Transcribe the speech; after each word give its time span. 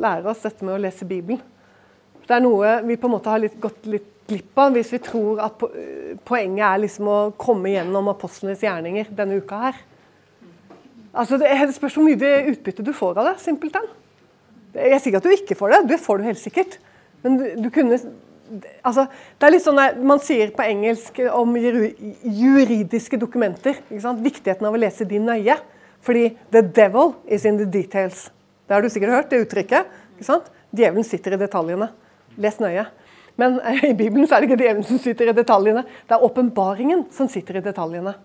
lære 0.00 0.30
oss 0.30 0.44
dette 0.44 0.66
med 0.66 0.76
å 0.76 0.82
lese 0.82 1.08
Bibelen. 1.08 1.40
Det 2.26 2.34
er 2.34 2.42
noe 2.42 2.80
vi 2.86 2.98
på 2.98 3.08
en 3.08 3.14
måte 3.14 3.30
har 3.30 3.42
litt, 3.42 3.58
gått 3.62 3.86
litt 3.90 4.12
glipp 4.26 4.58
av 4.58 4.74
hvis 4.74 4.90
vi 4.90 5.02
tror 5.06 5.42
at 5.44 5.60
poenget 6.26 6.64
er 6.66 6.80
liksom 6.82 7.10
å 7.10 7.18
komme 7.38 7.70
gjennom 7.70 8.10
apostlenes 8.10 8.64
gjerninger 8.64 9.12
denne 9.14 9.38
uka 9.38 9.60
her. 9.68 9.78
Altså, 11.16 11.38
Det 11.38 11.74
spørs 11.76 11.96
hvor 11.96 12.04
mye 12.04 12.32
utbytte 12.52 12.84
du 12.84 12.92
får 12.92 13.20
av 13.22 13.30
det, 13.30 13.36
simpelthen. 13.40 13.86
Jeg 14.76 15.00
sier 15.00 15.14
ikke 15.14 15.22
at 15.22 15.28
du 15.28 15.36
ikke 15.36 15.56
får 15.56 15.72
det, 15.72 15.82
det 15.94 16.02
får 16.02 16.18
du 16.18 16.26
helt 16.26 16.42
sikkert. 16.42 16.78
Men 17.22 17.38
du, 17.38 17.44
du 17.64 17.70
kunne 17.72 17.96
altså, 18.82 19.06
det 19.38 19.46
er 19.46 19.54
litt 19.54 19.64
sånn 19.64 19.80
der, 19.80 19.96
Man 20.06 20.20
sier 20.22 20.52
på 20.54 20.66
engelsk 20.66 21.22
om 21.32 21.56
juridiske 21.56 23.18
dokumenter 23.20 23.80
viktigheten 23.90 24.68
av 24.68 24.76
å 24.76 24.80
lese 24.80 25.08
de 25.08 25.22
nøye. 25.22 25.56
Fordi 26.06 26.36
'the 26.52 26.62
devil 26.62 27.16
is 27.26 27.44
in 27.44 27.56
the 27.58 27.64
details'. 27.66 28.30
Det 28.66 28.74
har 28.74 28.82
du 28.82 28.90
sikkert 28.90 29.14
hørt, 29.14 29.30
det 29.30 29.44
uttrykket. 29.46 29.90
ikke 30.16 30.26
sant? 30.26 30.48
Djevelen 30.74 31.06
sitter 31.06 31.36
i 31.36 31.40
detaljene. 31.40 31.90
Les 32.42 32.58
nøye. 32.60 32.86
Men 33.36 33.60
i 33.90 33.94
Bibelen 33.94 34.26
så 34.26 34.36
er 34.36 34.42
det 34.42 34.50
ikke 34.50 34.62
djevelen 34.64 34.88
som 34.88 35.00
sitter 35.02 35.30
i 35.30 35.36
detaljene. 35.36 35.84
Det 36.08 36.16
er 36.16 36.24
åpenbaringen 36.24 37.06
som 37.14 37.28
sitter 37.30 37.60
i 37.60 37.64
detaljene. 37.64 38.16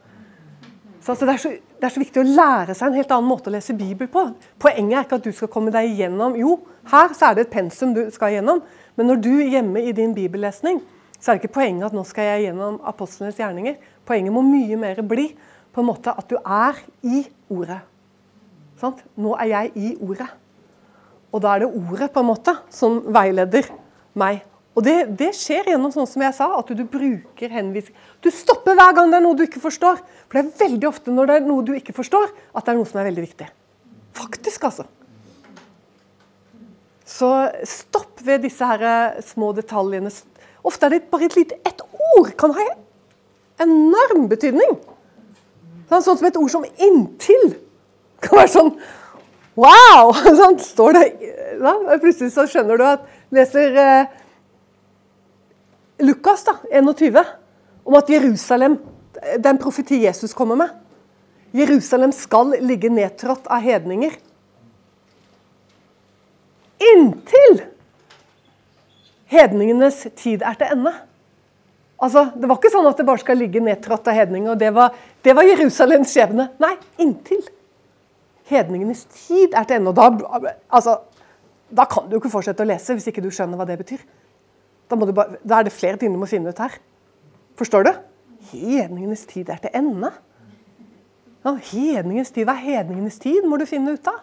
Så 1.01 1.13
altså, 1.15 1.25
det, 1.25 1.33
er 1.33 1.41
så, 1.41 1.49
det, 1.49 1.85
er 1.87 1.93
så, 1.95 2.01
viktig 2.01 2.21
å 2.21 2.27
lære 2.27 2.75
seg 2.77 2.91
en 2.91 2.97
helt 2.99 3.13
annen 3.15 3.29
måte 3.29 3.49
å 3.49 3.53
lese 3.55 3.73
Bibel 3.73 4.09
på. 4.11 4.21
Poenget 4.61 4.97
er 4.99 5.07
ikke 5.07 5.17
at 5.17 5.25
du 5.25 5.31
skal 5.33 5.49
komme 5.49 5.73
deg 5.73 5.89
igjennom 5.89 6.35
Jo, 6.37 6.59
her 6.91 7.15
så 7.17 7.31
er 7.31 7.37
det 7.37 7.47
et 7.47 7.55
pensum 7.55 7.95
du 7.95 8.03
skal 8.13 8.35
igjennom. 8.35 8.61
Men 8.99 9.09
når 9.09 9.23
du 9.23 9.31
hjemme 9.39 9.81
i 9.81 9.95
din 9.97 10.13
bibellesning, 10.13 10.81
så 11.17 11.31
er 11.31 11.37
det 11.37 11.43
ikke 11.43 11.57
poenget 11.57 11.89
at 11.89 11.95
nå 11.97 12.05
skal 12.05 12.29
jeg 12.29 12.47
gjennom 12.47 12.77
apostlenes 12.85 13.39
gjerninger. 13.41 13.79
Poenget 14.05 14.35
må 14.35 14.45
mye 14.45 14.77
mer 14.77 15.01
bli 15.05 15.31
på 15.73 15.81
en 15.81 15.89
måte 15.89 16.13
at 16.13 16.29
du 16.29 16.37
er 16.37 16.77
i 17.01 17.23
ordet. 17.49 17.81
Sant? 18.81 19.01
Nå 19.19 19.35
er 19.37 19.51
jeg 19.51 19.73
i 19.77 19.89
ordet. 20.01 20.27
Og 21.31 21.43
da 21.43 21.53
er 21.53 21.63
det 21.63 21.69
ordet 21.69 22.09
på 22.11 22.23
en 22.23 22.31
måte 22.31 22.55
som 22.73 22.97
veileder 23.13 23.69
meg. 24.17 24.41
Og 24.75 24.83
det, 24.85 24.95
det, 25.19 25.33
skjer 25.35 25.67
gjennom 25.73 25.91
sånn 25.91 26.07
som 26.07 26.23
jeg 26.23 26.35
sa, 26.35 26.47
at 26.57 26.69
du, 26.75 26.83
bruker 26.87 27.51
henvisning. 27.51 27.95
Du 28.23 28.31
stopper 28.33 28.77
hver 28.77 28.95
gang 28.95 29.11
det 29.11 29.19
er 29.19 29.25
noe 29.25 29.37
du 29.37 29.43
ikke 29.45 29.61
forstår. 29.63 29.99
For 30.27 30.39
det 30.39 30.43
er 30.43 30.63
veldig 30.63 30.87
ofte 30.89 31.13
når 31.13 31.27
det 31.27 31.37
er 31.37 31.47
noe 31.47 31.65
du 31.67 31.73
ikke 31.75 31.95
forstår, 31.95 32.31
at 32.55 32.65
det 32.65 32.73
er 32.73 32.79
noe 32.79 32.89
som 32.89 33.01
er 33.01 33.09
veldig 33.11 33.25
viktig. 33.25 33.49
Faktisk, 34.17 34.67
altså. 34.69 34.87
Så 37.11 37.31
stopp 37.67 38.23
ved 38.23 38.45
disse 38.47 38.65
her 38.65 38.85
eh, 38.87 39.19
små 39.27 39.51
detaljene. 39.55 40.11
Ofte 40.67 40.87
er 40.87 40.95
det 40.95 41.09
bare 41.11 41.27
et 41.27 41.35
lite 41.35 41.59
ett 41.67 41.83
ord 42.15 42.31
kan 42.39 42.55
ha 42.55 42.69
enorm 43.61 44.29
betydning. 44.31 44.79
Sånn 45.91 46.15
som 46.15 46.25
et 46.25 46.39
ord 46.39 46.49
som 46.53 46.63
'inntil' 46.63 47.59
kan 48.25 48.41
være 48.41 48.53
sånn 48.53 48.73
Wow! 49.59 50.13
Sånn 50.39 50.59
står 50.63 50.95
det 50.95 51.05
da, 51.59 51.73
Plutselig 51.99 52.31
så 52.33 52.45
skjønner 52.49 52.79
du 52.79 52.85
at 52.87 53.07
leser 53.35 53.77
eh, 53.81 54.13
Lukas 56.01 56.45
da, 56.47 56.55
21 56.71 57.19
om 57.81 57.97
at 57.97 58.09
Jerusalem 58.09 58.77
Det 59.11 59.43
er 59.43 59.51
en 59.51 59.59
profeti 59.61 59.99
Jesus 60.05 60.33
kommer 60.33 60.57
med. 60.57 60.71
Jerusalem 61.53 62.13
skal 62.15 62.55
ligge 62.63 62.89
nedtrådt 62.89 63.49
av 63.51 63.61
hedninger. 63.61 64.13
Inntil 66.81 67.59
hedningenes 69.29 69.99
tid 70.17 70.45
er 70.47 70.55
til 70.57 70.73
ende. 70.77 70.93
Altså, 72.01 72.29
Det 72.33 72.49
var 72.49 72.57
ikke 72.57 72.71
sånn 72.73 72.87
at 72.89 72.97
det 72.97 73.05
bare 73.05 73.21
skal 73.21 73.37
ligge 73.37 73.61
nedtrådt 73.61 74.07
av 74.09 74.17
hedninger, 74.17 74.55
og 74.55 74.63
det 74.63 74.71
var, 74.73 74.95
det 75.21 75.35
var 75.37 75.49
Jerusalems 75.51 76.15
skjebne. 76.15 76.47
Nei, 76.63 76.73
inntil 77.03 77.43
hedningenes 78.49 79.05
tid 79.11 79.53
er 79.57 79.67
til 79.67 79.79
ende. 79.79 79.93
Og 79.93 79.97
da, 79.97 80.55
altså, 80.71 80.97
da 81.71 81.85
kan 81.89 82.07
du 82.07 82.15
jo 82.15 82.21
ikke 82.21 82.33
fortsette 82.33 82.63
å 82.63 82.69
lese 82.69 82.95
hvis 82.97 83.09
ikke 83.11 83.23
du 83.23 83.29
skjønner 83.33 83.59
hva 83.59 83.67
det 83.69 83.77
betyr. 83.81 84.01
Da, 84.91 84.97
bare, 84.99 85.37
da 85.43 85.59
er 85.59 85.67
det 85.67 85.75
flere 85.75 85.99
ting 85.99 86.11
du 86.13 86.19
må 86.19 86.29
finne 86.29 86.51
ut 86.51 86.59
her. 86.61 86.75
Forstår 87.59 87.87
du? 87.87 87.93
Hedningenes 88.51 89.23
tid 89.29 89.51
er 89.53 89.61
til 89.63 89.73
ende. 89.77 90.11
Ja, 91.41 91.55
hedningens 91.55 92.33
tid, 92.33 92.45
Hva 92.45 92.53
er 92.59 92.67
hedningenes 92.67 93.17
tid, 93.21 93.45
må 93.49 93.57
du 93.57 93.65
finne 93.69 93.95
ut 93.95 94.09
av. 94.09 94.19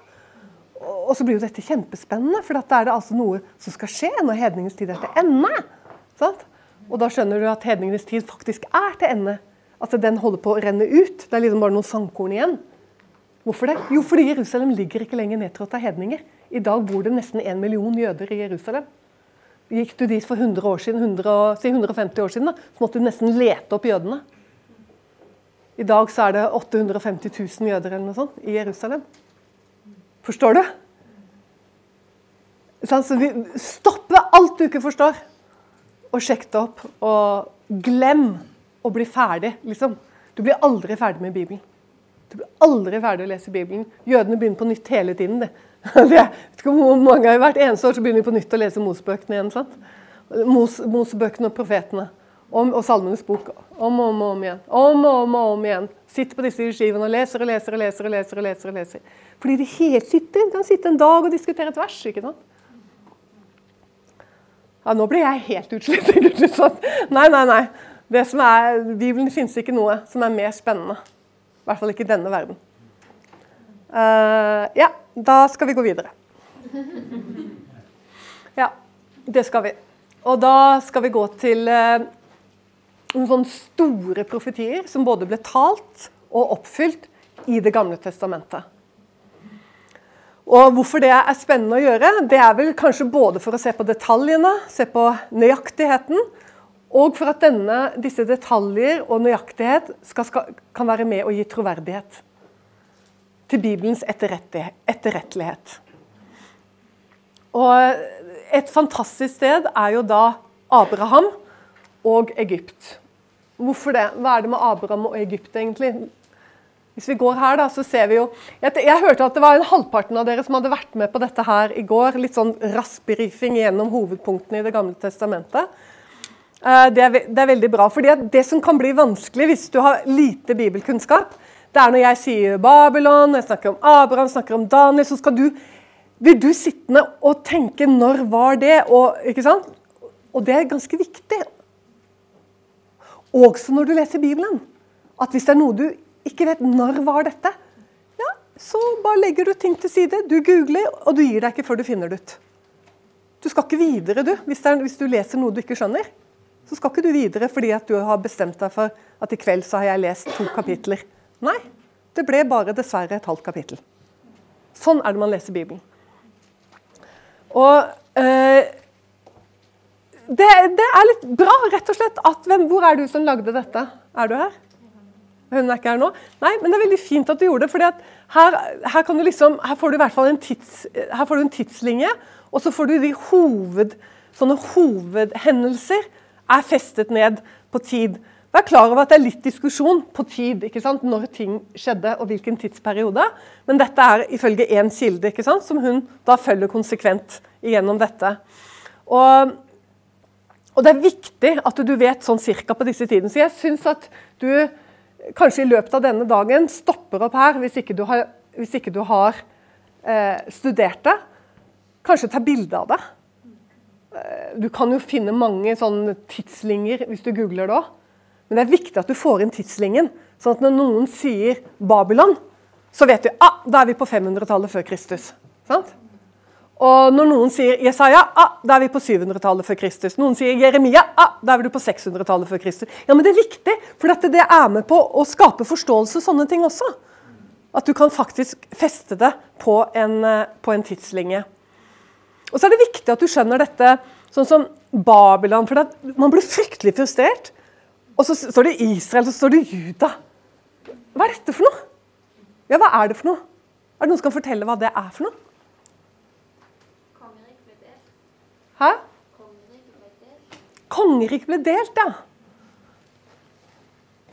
Og 0.78 1.16
så 1.18 1.24
blir 1.26 1.34
jo 1.34 1.42
dette 1.42 1.64
kjempespennende, 1.64 2.44
for 2.46 2.54
da 2.54 2.78
er 2.78 2.86
det 2.86 2.94
altså 2.94 3.16
noe 3.18 3.40
som 3.58 3.74
skal 3.74 3.90
skje 3.90 4.12
når 4.22 4.38
hedningens 4.38 4.78
tid 4.78 4.92
er 4.94 5.00
til 5.02 5.18
ende. 5.24 5.50
Sant? 6.20 6.44
Og 6.86 7.00
da 7.02 7.08
skjønner 7.10 7.42
du 7.42 7.48
at 7.50 7.66
hedningenes 7.66 8.06
tid 8.08 8.26
faktisk 8.28 8.68
er 8.70 8.94
til 9.00 9.10
ende. 9.10 9.38
Altså 9.82 9.98
Den 9.98 10.20
holder 10.22 10.42
på 10.42 10.54
å 10.54 10.62
renne 10.62 10.86
ut. 10.86 11.26
Det 11.26 11.34
er 11.34 11.42
liksom 11.44 11.62
bare 11.62 11.74
noen 11.74 11.86
sandkorn 11.86 12.34
igjen. 12.34 12.54
Hvorfor 13.48 13.70
det? 13.70 13.78
Jo, 13.94 14.02
fordi 14.04 14.26
Jerusalem 14.28 14.74
ligger 14.76 15.06
ikke 15.06 15.16
lenger 15.16 15.38
nedtrådt 15.40 15.72
av 15.78 15.80
hedninger. 15.80 16.20
I 16.52 16.60
dag 16.60 16.82
bor 16.84 17.06
det 17.06 17.14
nesten 17.14 17.40
en 17.40 17.60
million 17.62 17.94
jøder 17.96 18.28
i 18.34 18.42
Jerusalem. 18.42 18.84
Gikk 19.72 19.94
du 19.96 20.04
dit 20.10 20.24
for 20.24 20.36
100 20.36 20.64
år 20.68 20.82
siden, 20.84 21.00
100, 21.00 21.56
si 21.62 21.70
150 21.72 22.24
år 22.24 22.34
siden, 22.34 22.50
da, 22.50 22.68
så 22.76 22.84
måtte 22.84 23.00
du 23.00 23.06
nesten 23.06 23.32
lete 23.40 23.72
opp 23.76 23.86
jødene. 23.88 24.18
I 25.80 25.86
dag 25.88 26.12
så 26.12 26.26
er 26.26 26.36
det 26.36 26.42
850 26.58 27.32
000 27.38 27.70
jøder 27.72 27.94
eller 27.94 28.04
noe 28.04 28.18
sånt 28.18 28.36
i 28.44 28.58
Jerusalem. 28.58 29.06
Forstår 30.28 30.58
du? 30.58 30.62
Så 32.84 33.16
vi 33.16 33.30
stopper 33.64 34.28
alt 34.36 34.60
du 34.60 34.66
ikke 34.66 34.84
forstår, 34.84 35.16
og 36.12 36.24
sjekk 36.24 36.44
det 36.52 36.60
opp. 36.60 36.84
Og 37.00 37.80
glem 37.88 38.28
å 38.84 38.92
bli 38.92 39.08
ferdig, 39.08 39.54
liksom. 39.64 39.96
Du 40.36 40.44
blir 40.44 40.60
aldri 40.64 41.00
ferdig 41.00 41.24
med 41.24 41.36
Bibelen. 41.36 41.64
Aldri 42.64 43.00
ferdig 43.02 43.26
å 43.26 43.30
lese 43.30 43.52
Bibelen. 43.54 43.86
Jødene 44.08 44.38
begynner 44.38 44.58
på 44.58 44.66
nytt 44.68 44.88
hele 44.90 45.14
tiden. 45.18 45.40
det. 45.44 45.50
Jeg 45.94 46.08
vet 46.10 46.58
ikke 46.58 46.74
hvor 46.74 46.98
mange 46.98 47.36
Hvert 47.38 47.60
eneste 47.62 47.86
år 47.88 47.96
så 47.96 48.02
begynner 48.02 48.24
vi 48.24 48.26
på 48.26 48.34
nytt 48.34 48.54
å 48.54 48.58
lese 48.60 48.82
Mosebøkene 48.82 49.36
igjen. 49.36 49.50
sant? 49.54 49.76
Mos, 50.48 50.80
Mosebøkene 50.82 51.50
og 51.50 51.54
profetene. 51.56 52.08
Om, 52.48 52.72
og 52.72 52.84
Salmenes 52.84 53.22
bok. 53.26 53.50
Om 53.76 54.00
og 54.00 54.10
om, 54.10 54.22
om 54.30 54.44
igjen. 54.44 54.60
Om 54.66 55.04
og 55.04 55.22
om, 55.22 55.34
om 55.54 55.64
igjen. 55.68 55.88
Sitter 56.08 56.38
på 56.38 56.44
disse 56.46 56.70
skivene 56.74 57.04
og 57.04 57.12
leser 57.12 57.44
og 57.44 57.50
leser 57.50 57.76
og 57.76 57.82
leser. 57.82 58.08
og 58.08 58.14
leser 58.16 58.40
og 58.40 58.46
leser 58.48 58.72
og 58.72 58.78
leser. 58.80 59.02
Fordi 59.38 59.56
de 59.60 59.66
helt 59.76 60.08
sitter. 60.08 60.46
De 60.46 60.54
kan 60.56 60.66
sitte 60.66 60.88
en 60.90 60.98
dag 61.00 61.28
og 61.28 61.34
diskutere 61.34 61.70
et 61.70 61.78
vers. 61.78 61.98
ikke 62.08 62.24
sant? 62.24 62.40
Ja, 64.86 64.96
Nå 64.96 65.04
ble 65.10 65.20
jeg 65.20 65.44
helt 65.50 65.76
utslitt. 65.76 66.08
Nei, 67.16 67.28
nei, 67.28 67.44
nei. 67.44 67.62
Det 68.08 68.24
som 68.30 68.40
er, 68.40 68.80
Bibelen 68.96 69.28
finnes 69.30 69.56
ikke 69.60 69.74
noe 69.76 69.98
som 70.08 70.24
er 70.24 70.32
mer 70.32 70.52
spennende. 70.56 70.96
I 71.68 71.70
hvert 71.70 71.82
fall 71.82 71.90
ikke 71.92 72.06
i 72.06 72.08
denne 72.08 72.30
verden. 72.32 72.56
Uh, 73.92 74.64
ja, 74.72 74.86
da 75.12 75.42
skal 75.52 75.68
vi 75.68 75.74
gå 75.76 75.82
videre. 75.84 76.14
Ja, 78.56 78.70
det 79.28 79.44
skal 79.44 79.66
vi. 79.66 79.74
Og 80.24 80.40
da 80.40 80.80
skal 80.80 81.04
vi 81.04 81.10
gå 81.12 81.26
til 81.36 81.68
uh, 81.68 82.06
noen 83.12 83.28
sånne 83.28 83.52
store 83.52 84.24
profetier 84.32 84.88
som 84.88 85.04
både 85.04 85.28
ble 85.28 85.36
talt 85.44 86.08
og 86.32 86.56
oppfylt 86.56 87.04
i 87.52 87.60
Det 87.60 87.74
gamle 87.76 88.00
testamentet. 88.00 88.64
Og 90.48 90.72
Hvorfor 90.72 91.04
det 91.04 91.12
er 91.12 91.36
spennende 91.36 91.76
å 91.76 91.84
gjøre, 91.84 92.14
det 92.32 92.40
er 92.40 92.56
vel 92.56 92.72
kanskje 92.76 93.10
både 93.12 93.44
for 93.44 93.52
å 93.52 93.60
se 93.60 93.76
på 93.76 93.84
detaljene, 93.84 94.54
se 94.72 94.88
på 94.88 95.04
nøyaktigheten, 95.36 96.16
og 96.88 97.16
for 97.18 97.28
at 97.28 97.42
denne, 97.44 97.78
disse 98.00 98.24
detaljer 98.24 99.02
og 99.04 99.20
nøyaktighet 99.24 99.90
skal, 100.08 100.24
skal, 100.24 100.54
kan 100.76 100.88
være 100.88 101.04
med 101.08 101.26
å 101.26 101.34
gi 101.34 101.44
troverdighet 101.48 102.22
til 103.48 103.60
Bibelens 103.60 104.04
etterrettelighet. 104.08 105.74
Og 107.56 108.54
et 108.54 108.70
fantastisk 108.72 109.36
sted 109.36 109.68
er 109.72 109.92
jo 109.96 110.04
da 110.06 110.38
Abraham 110.72 111.30
og 112.08 112.32
Egypt. 112.40 112.96
Hvorfor 113.58 113.96
det? 113.96 114.06
Hva 114.16 114.36
er 114.36 114.44
det 114.44 114.52
med 114.52 114.62
Abraham 114.62 115.08
og 115.10 115.18
Egypt, 115.18 115.50
egentlig? 115.56 115.92
Hvis 116.98 117.08
vi 117.10 117.18
går 117.18 117.36
her, 117.38 117.58
da, 117.60 117.68
så 117.70 117.84
ser 117.86 118.08
vi 118.10 118.16
jo 118.16 118.24
jeg, 118.58 118.72
jeg, 118.82 119.02
hørte 119.04 119.26
at 119.26 119.36
det 119.36 119.42
var 119.42 119.58
en 119.58 119.68
halvparten 119.68 120.18
av 120.18 120.26
dere 120.26 120.42
som 120.46 120.56
hadde 120.56 120.72
vært 120.72 120.96
med 120.98 121.12
på 121.12 121.20
dette 121.22 121.44
her 121.46 121.74
i 121.78 121.84
går. 121.86 122.18
Litt 122.18 122.34
sånn 122.38 122.56
rask 122.74 123.04
brifing 123.06 123.58
gjennom 123.58 123.92
hovedpunktene 123.92 124.60
i 124.60 124.66
Det 124.66 124.74
gamle 124.74 124.98
testamentet. 124.98 125.70
Eh, 126.64 126.86
det 126.94 127.04
er, 127.04 127.18
det 127.28 127.42
er 127.42 127.52
veldig 127.54 127.70
bra. 127.70 127.88
fordi 127.88 128.14
Det 128.32 128.44
som 128.46 128.60
kan 128.60 128.78
bli 128.78 128.92
vanskelig 128.96 129.46
hvis 129.52 129.68
du 129.70 129.80
har 129.84 130.04
lite 130.06 130.54
bibelkunnskap, 130.58 131.34
det 131.72 131.82
er 131.82 131.90
når 131.92 132.02
jeg 132.02 132.18
sier 132.22 132.60
Babylon, 132.62 133.36
jeg 133.36 133.44
snakker 133.44 133.74
om 133.74 133.82
Abraham, 133.82 134.28
snakker 134.28 134.56
om 134.56 134.68
Daniel, 134.68 135.04
så 135.04 135.18
skal 135.20 135.36
du 135.36 135.50
vil 136.18 136.38
du 136.40 136.48
sittende 136.52 137.04
og 137.22 137.44
tenke 137.44 137.86
'når 137.86 138.24
var 138.30 138.56
det?' 138.56 138.90
Og, 138.90 139.16
ikke 139.24 139.42
sant? 139.42 139.68
og 140.32 140.44
det 140.46 140.54
er 140.54 140.68
ganske 140.70 140.98
viktig. 140.98 141.40
Også 143.34 143.72
når 143.74 143.88
du 143.88 143.94
leser 143.96 144.22
Bibelen. 144.22 144.60
At 145.20 145.34
hvis 145.34 145.46
det 145.48 145.54
er 145.54 145.58
noe 145.58 145.76
du 145.76 145.86
ikke 146.28 146.46
vet 146.46 146.60
når 146.62 147.00
var 147.06 147.26
dette, 147.26 147.50
ja, 148.20 148.30
så 148.56 148.78
bare 149.02 149.20
legger 149.20 149.48
du 149.48 149.54
ting 149.54 149.74
til 149.80 149.90
side. 149.90 150.22
Du 150.30 150.38
googler, 150.44 150.86
og 151.06 151.16
du 151.16 151.24
gir 151.24 151.42
deg 151.42 151.56
ikke 151.56 151.66
før 151.66 151.80
du 151.80 151.84
finner 151.86 152.08
det 152.08 152.20
ut. 152.20 152.36
Du 153.42 153.48
skal 153.48 153.66
ikke 153.66 153.80
videre, 153.80 154.24
du, 154.26 154.34
hvis, 154.46 154.64
er, 154.66 154.78
hvis 154.82 154.98
du 154.98 155.06
leser 155.06 155.38
noe 155.38 155.54
du 155.54 155.60
ikke 155.62 155.76
skjønner. 155.78 156.06
Så 156.68 156.76
skal 156.76 156.92
ikke 156.92 157.04
du 157.06 157.12
videre 157.14 157.48
fordi 157.52 157.72
at 157.72 157.88
du 157.88 157.96
har 157.96 158.20
bestemt 158.22 158.58
deg 158.60 158.72
for 158.74 158.92
at 158.92 159.32
i 159.32 159.40
kveld 159.40 159.64
så 159.66 159.80
har 159.80 159.94
jeg 159.94 160.04
lest 160.04 160.32
to 160.36 160.46
kapitler. 160.54 161.00
Nei, 161.44 161.56
det 162.16 162.26
ble 162.28 162.42
bare 162.48 162.74
dessverre 162.76 163.16
et 163.16 163.28
halvt 163.28 163.44
kapittel. 163.46 163.80
Sånn 164.76 165.00
er 165.02 165.14
det 165.14 165.22
man 165.22 165.32
leser 165.32 165.54
Bibelen. 165.54 165.80
Og 167.56 167.88
eh, 168.20 168.68
det, 170.28 170.48
det, 170.76 170.86
er 171.00 171.06
litt 171.08 171.24
bra, 171.40 171.54
rett 171.72 171.88
og 171.88 171.96
slett. 171.96 172.20
At, 172.28 172.44
hvem, 172.46 172.66
hvor 172.70 172.84
er 172.84 172.98
du 172.98 173.06
som 173.08 173.24
lagde 173.24 173.54
dette? 173.54 173.84
Er 174.18 174.28
du 174.28 174.36
her? 174.36 174.56
Hun 175.48 175.70
er 175.70 175.78
ikke 175.78 175.94
her 175.94 176.00
nå? 176.00 176.10
Nei, 176.44 176.52
men 176.60 176.68
det 176.68 176.76
er 176.76 176.84
veldig 176.84 177.00
fint 177.00 177.30
at 177.32 177.40
du 177.40 177.46
gjorde 177.46 177.64
det. 177.64 177.72
For 177.72 177.80
her, 178.34 178.58
her, 178.92 179.12
liksom, 179.24 179.56
her, 179.64 179.78
får 179.80 179.90
du 179.90 179.96
i 179.96 180.02
hvert 180.02 180.16
fall 180.18 180.28
en, 180.34 180.40
tids, 180.42 180.82
her 180.92 181.24
får 181.24 181.40
du 181.40 181.46
en 181.46 181.54
tidslinje, 181.54 182.12
og 182.52 182.60
så 182.64 182.72
får 182.74 182.90
du 182.90 182.94
de 183.06 183.14
hoved, 183.30 183.96
sånne 184.36 184.58
hovedhendelser 184.74 186.04
er 186.48 186.66
festet 186.66 187.12
ned 187.14 187.42
på 187.72 187.80
tid. 187.84 188.18
Vær 188.54 188.64
klar 188.64 188.88
over 188.88 189.02
at 189.02 189.12
det 189.12 189.18
er 189.18 189.26
litt 189.26 189.44
diskusjon 189.44 190.00
på 190.14 190.24
tid, 190.30 190.64
ikke 190.68 190.80
sant? 190.80 191.04
når 191.04 191.26
ting 191.34 191.58
skjedde 191.76 192.14
og 192.16 192.30
hvilken 192.30 192.56
tidsperiode. 192.60 193.26
Men 193.68 193.80
dette 193.80 194.06
er 194.14 194.24
ifølge 194.32 194.66
én 194.72 194.88
kilde, 194.92 195.28
ikke 195.28 195.44
sant? 195.44 195.66
som 195.66 195.80
hun 195.84 196.00
da 196.26 196.38
følger 196.40 196.70
konsekvent 196.72 197.42
gjennom 197.60 198.00
dette. 198.00 198.32
Og, 199.04 199.52
og, 200.72 200.80
det 200.84 200.94
er 200.94 201.04
viktig 201.04 201.52
at 201.60 201.84
du 201.84 201.94
vet 202.00 202.24
sånn 202.24 202.40
cirka 202.40 202.76
på 202.76 202.88
disse 202.88 203.08
tidene. 203.08 203.32
Så 203.32 203.42
jeg 203.42 203.54
syns 203.58 203.84
at 203.88 204.08
du 204.40 204.48
kanskje 205.36 205.66
i 205.66 205.68
løpet 205.68 205.98
av 205.98 206.04
denne 206.06 206.24
dagen 206.28 206.70
stopper 206.72 207.26
opp 207.26 207.36
her 207.36 207.60
hvis 207.60 207.76
ikke 207.82 207.96
du 207.96 208.04
har, 208.08 208.30
ikke 208.56 208.94
du 208.94 209.02
har 209.04 209.36
eh, 210.08 210.40
studert 210.54 211.04
det. 211.04 211.18
Kanskje 212.06 212.32
ta 212.32 212.40
bilde 212.40 212.80
av 212.80 212.88
det. 212.94 213.00
Du 214.58 214.68
kan 214.74 214.90
jo 214.90 214.98
finne 215.02 215.34
mange 215.36 215.74
sånne 215.78 216.16
tidslinjer 216.30 217.06
hvis 217.08 217.22
du 217.24 217.30
googler 217.36 217.70
det 217.70 217.78
òg. 217.78 217.94
Men 218.48 218.58
det 218.58 218.64
er 218.64 218.74
viktig 218.74 219.00
at 219.00 219.08
du 219.08 219.16
får 219.16 219.44
inn 219.44 219.52
tidslinjen. 219.54 220.10
Sånn 220.40 220.56
at 220.56 220.64
når 220.64 220.74
noen 220.74 221.08
sier 221.10 221.60
Babylon, 221.78 222.36
så 222.94 223.06
vet 223.08 223.26
du 223.26 223.32
ah, 223.44 223.60
da 223.68 223.82
er 223.82 223.92
vi 223.92 223.98
på 223.98 224.08
500-tallet 224.08 224.72
før 224.72 224.86
Kristus. 224.88 225.32
Sant? 225.68 225.90
Og 226.78 227.10
når 227.10 227.26
noen 227.26 227.50
sier 227.50 227.80
Jesaja, 227.82 228.20
ah, 228.38 228.58
da 228.62 228.76
er 228.76 228.84
vi 228.84 228.90
på 228.94 229.02
700-tallet 229.02 229.66
før 229.66 229.78
Kristus. 229.80 230.14
Noen 230.18 230.36
sier 230.38 230.58
Jeremia, 230.60 231.02
ah, 231.18 231.34
da 231.42 231.56
er 231.56 231.66
du 231.66 231.72
på 231.74 231.82
600-tallet 231.82 232.50
før 232.50 232.62
Kristus. 232.62 232.90
Ja, 233.08 233.16
men 233.16 233.26
det 233.26 233.32
er 233.32 233.40
viktig, 233.40 233.74
for 233.98 234.14
det 234.30 234.44
er 234.44 234.68
med 234.70 234.86
på 234.88 234.98
å 234.98 235.26
skape 235.26 235.66
forståelse 235.66 236.22
sånne 236.22 236.46
ting 236.50 236.62
også. 236.66 236.86
At 237.74 237.86
du 237.86 237.92
kan 237.98 238.14
faktisk 238.14 238.62
feste 238.70 239.18
det 239.18 239.32
på 239.60 239.80
en, 239.90 240.22
eh, 240.24 240.46
på 240.62 240.72
en 240.72 240.86
tidslinje. 240.86 241.42
Og 242.52 242.56
så 242.56 242.66
er 242.66 242.72
det 242.72 242.86
viktig 242.86 243.12
at 243.12 243.20
du 243.20 243.28
skjønner 243.28 243.60
dette 243.60 243.98
sånn 244.34 244.48
som 244.48 244.66
Babylon. 244.92 245.68
For 245.68 245.86
man 246.16 246.32
blir 246.32 246.44
fryktelig 246.44 246.96
frustrert 246.98 247.52
og 248.18 248.26
så 248.26 248.34
står 248.34 248.66
det 248.66 248.80
Israel, 248.82 249.28
så 249.28 249.34
står 249.34 249.52
det 249.54 249.66
Juda. 249.70 250.08
Hva 251.14 251.26
er 251.26 251.36
dette 251.36 251.54
for 251.54 251.68
noe? 251.68 251.84
Ja, 252.68 252.80
hva 252.82 252.88
er 252.98 253.10
det 253.10 253.18
for 253.20 253.30
noe? 253.30 253.44
Er 253.98 254.06
det 254.06 254.10
noen 254.10 254.18
som 254.18 254.26
kan 254.26 254.34
fortelle 254.34 254.66
hva 254.66 254.74
det 254.78 254.90
er 254.90 255.12
for 255.14 255.28
noe? 255.28 255.44
Hæ? 258.78 258.90
Kongeriket 260.94 261.46
ble 261.50 261.60
delt, 261.62 261.98
ja. 261.98 262.10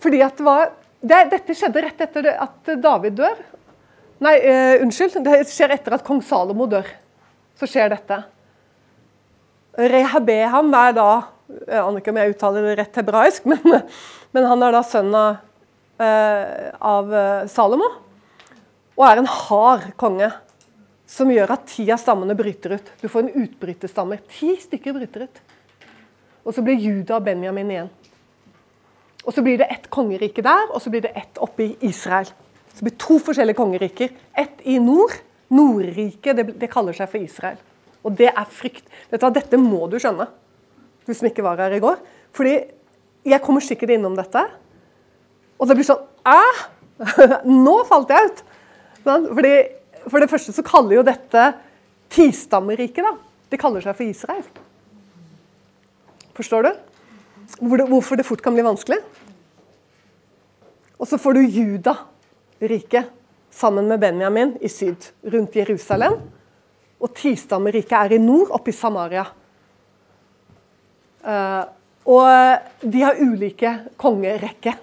Fordi 0.01 0.21
at 0.21 0.37
det 0.37 0.45
var 0.45 0.67
det, 1.05 1.19
Dette 1.29 1.53
skjedde 1.57 1.81
rett 1.85 2.01
etter 2.01 2.27
at 2.33 2.69
David 2.81 3.17
dør. 3.19 3.41
Nei, 4.25 4.35
uh, 4.41 4.81
unnskyld. 4.81 5.19
Det 5.25 5.43
skjer 5.51 5.73
etter 5.75 5.93
at 5.97 6.05
kong 6.05 6.21
Salomo 6.25 6.65
dør. 6.69 6.87
Så 7.59 7.69
skjer 7.69 7.91
dette. 7.93 8.23
Rehabeham 9.75 10.71
er 10.79 10.93
da 10.95 11.09
jeg 11.45 11.77
aner 11.77 11.99
ikke 12.01 12.13
om 12.13 12.19
jeg 12.19 12.33
uttaler 12.33 12.65
det 12.65 12.77
rett 12.79 12.97
hebraisk, 13.01 13.45
men, 13.51 13.61
men 14.33 14.47
han 14.49 14.65
er 14.65 14.73
da 14.75 14.81
sønn 14.85 15.11
av, 15.17 15.43
eh, 16.01 16.71
av 16.79 17.13
eh, 17.13 17.43
Salomo. 17.51 17.91
Og 18.95 19.03
er 19.05 19.21
en 19.21 19.29
hard 19.29 19.89
konge 19.99 20.31
som 21.09 21.29
gjør 21.29 21.53
at 21.53 21.67
ti 21.69 21.85
av 21.93 21.99
stammene 22.01 22.37
bryter 22.37 22.77
ut. 22.79 22.87
Du 23.01 23.09
får 23.11 23.25
en 23.25 23.43
utbryterstamme. 23.43 24.17
Ti 24.31 24.55
stykker 24.63 24.95
bryter 24.95 25.27
ut. 25.27 25.43
Og 26.45 26.55
så 26.55 26.63
blir 26.65 26.79
Juda 26.79 27.19
og 27.19 27.27
Benjamin 27.27 27.73
igjen. 27.73 27.91
Og 29.25 29.33
så 29.33 29.43
blir 29.45 29.59
det 29.59 29.67
ett 29.73 29.87
kongerike 29.93 30.43
der, 30.45 30.69
og 30.69 30.81
så 30.81 30.91
blir 30.93 31.03
det 31.05 31.13
ett 31.17 31.39
oppe 31.41 31.65
i 31.65 31.87
Israel. 31.87 32.29
Så 32.71 32.79
det 32.79 32.87
blir 32.87 32.97
to 33.01 33.19
forskjellige 33.21 33.57
kongeriker. 33.57 34.13
Ett 34.33 34.63
i 34.63 34.79
nord. 34.81 35.13
Nordriket, 35.53 36.33
det, 36.37 36.55
det 36.57 36.71
kaller 36.73 36.95
seg 36.97 37.09
for 37.11 37.21
Israel. 37.21 37.59
Og 38.05 38.13
det 38.17 38.29
er 38.29 38.51
frykt. 38.53 38.85
Dette 39.09 39.59
må 39.59 39.87
du 39.89 39.97
skjønne 40.01 40.29
du 41.05 41.13
som 41.13 41.29
ikke 41.29 41.45
var 41.45 41.61
her 41.61 41.75
i 41.75 41.81
går. 41.83 41.99
Fordi 42.35 42.55
jeg 43.25 43.41
kommer 43.43 43.63
sikkert 43.63 43.95
innom 43.95 44.17
dette, 44.17 44.41
og 45.55 45.69
det 45.69 45.77
blir 45.77 45.87
sånn 45.87 46.03
Æh! 46.25 46.63
Nå 47.65 47.75
falt 47.89 48.11
jeg 48.13 48.29
ut! 48.31 48.43
Fordi, 49.05 49.53
for 50.07 50.21
det 50.21 50.29
første 50.31 50.53
så 50.55 50.65
kaller 50.65 50.97
jo 50.97 51.05
dette 51.05 51.43
tistammeriket, 52.13 53.05
da. 53.05 53.13
De 53.51 53.59
kaller 53.61 53.83
seg 53.85 53.97
for 53.97 54.07
Israel. 54.07 54.45
Forstår 56.35 56.65
du? 56.65 56.71
Hvorfor 57.61 58.17
det 58.17 58.25
fort 58.27 58.41
kan 58.43 58.55
bli 58.55 58.65
vanskelig? 58.65 58.97
Og 60.97 61.07
så 61.07 61.19
får 61.21 61.37
du 61.37 61.43
Juda-riket 61.43 63.11
sammen 63.53 63.87
med 63.91 64.01
Benjamin 64.01 64.55
i 64.65 64.71
syd, 64.71 65.11
rundt 65.29 65.55
Jerusalem. 65.55 66.17
Og 67.05 67.13
tistammeriket 67.13 67.95
er 67.99 68.15
i 68.17 68.21
nord, 68.21 68.49
oppe 68.55 68.73
i 68.73 68.75
Samaria. 68.75 69.25
Uh, 71.25 71.63
og 72.05 72.85
de 72.85 73.01
har 73.01 73.21
ulike 73.21 73.71
kongerekker. 74.01 74.77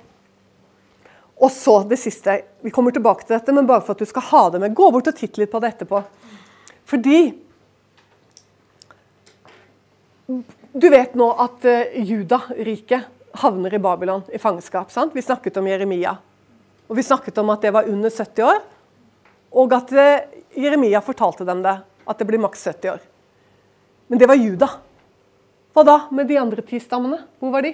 Og 1.43 1.51
så 1.51 1.81
det 1.91 1.99
siste. 1.99 2.37
Vi 2.63 2.71
kommer 2.71 2.95
tilbake 2.95 3.27
til 3.27 3.35
dette, 3.35 3.55
men 3.55 3.67
bare 3.67 3.83
for 3.83 3.97
at 3.97 4.03
du 4.03 4.07
skal 4.07 4.27
ha 4.31 4.43
det 4.55 4.61
med. 4.63 4.75
Gå 4.79 4.91
bort 4.95 5.11
og 5.11 5.17
titt 5.19 5.39
litt 5.41 5.51
på 5.51 5.63
det 5.63 5.75
etterpå. 5.75 6.03
Fordi 6.87 7.23
Du 10.73 10.87
vet 10.89 11.13
nå 11.19 11.27
at 11.43 11.67
uh, 11.69 11.97
Juda-riket 12.01 13.35
havner 13.43 13.75
i 13.75 13.81
Babylon, 13.83 14.23
i 14.33 14.39
fangenskap. 14.41 14.89
sant? 14.91 15.13
Vi 15.13 15.23
snakket 15.23 15.59
om 15.61 15.67
Jeremia. 15.69 16.15
Og 16.89 16.97
vi 16.97 17.05
snakket 17.05 17.37
om 17.43 17.51
at 17.53 17.61
det 17.61 17.75
var 17.75 17.91
under 17.91 18.09
70 18.09 18.47
år. 18.47 18.63
Og 19.53 19.75
at 19.77 19.93
uh, 19.93 20.41
Jeremia 20.57 21.03
fortalte 21.05 21.45
dem 21.45 21.61
det, 21.67 21.75
at 22.07 22.19
det 22.19 22.27
blir 22.29 22.43
maks 22.43 22.65
70 22.67 22.95
år. 22.97 23.05
Men 24.11 24.21
det 24.21 24.29
var 24.29 24.39
Juda. 24.41 24.69
Hva 25.73 25.85
da 25.89 25.97
med 26.13 26.29
de 26.29 26.37
andre 26.41 26.65
ti 26.67 26.81
stammene? 26.83 27.23
Hvor 27.41 27.53
var 27.55 27.65
de? 27.65 27.73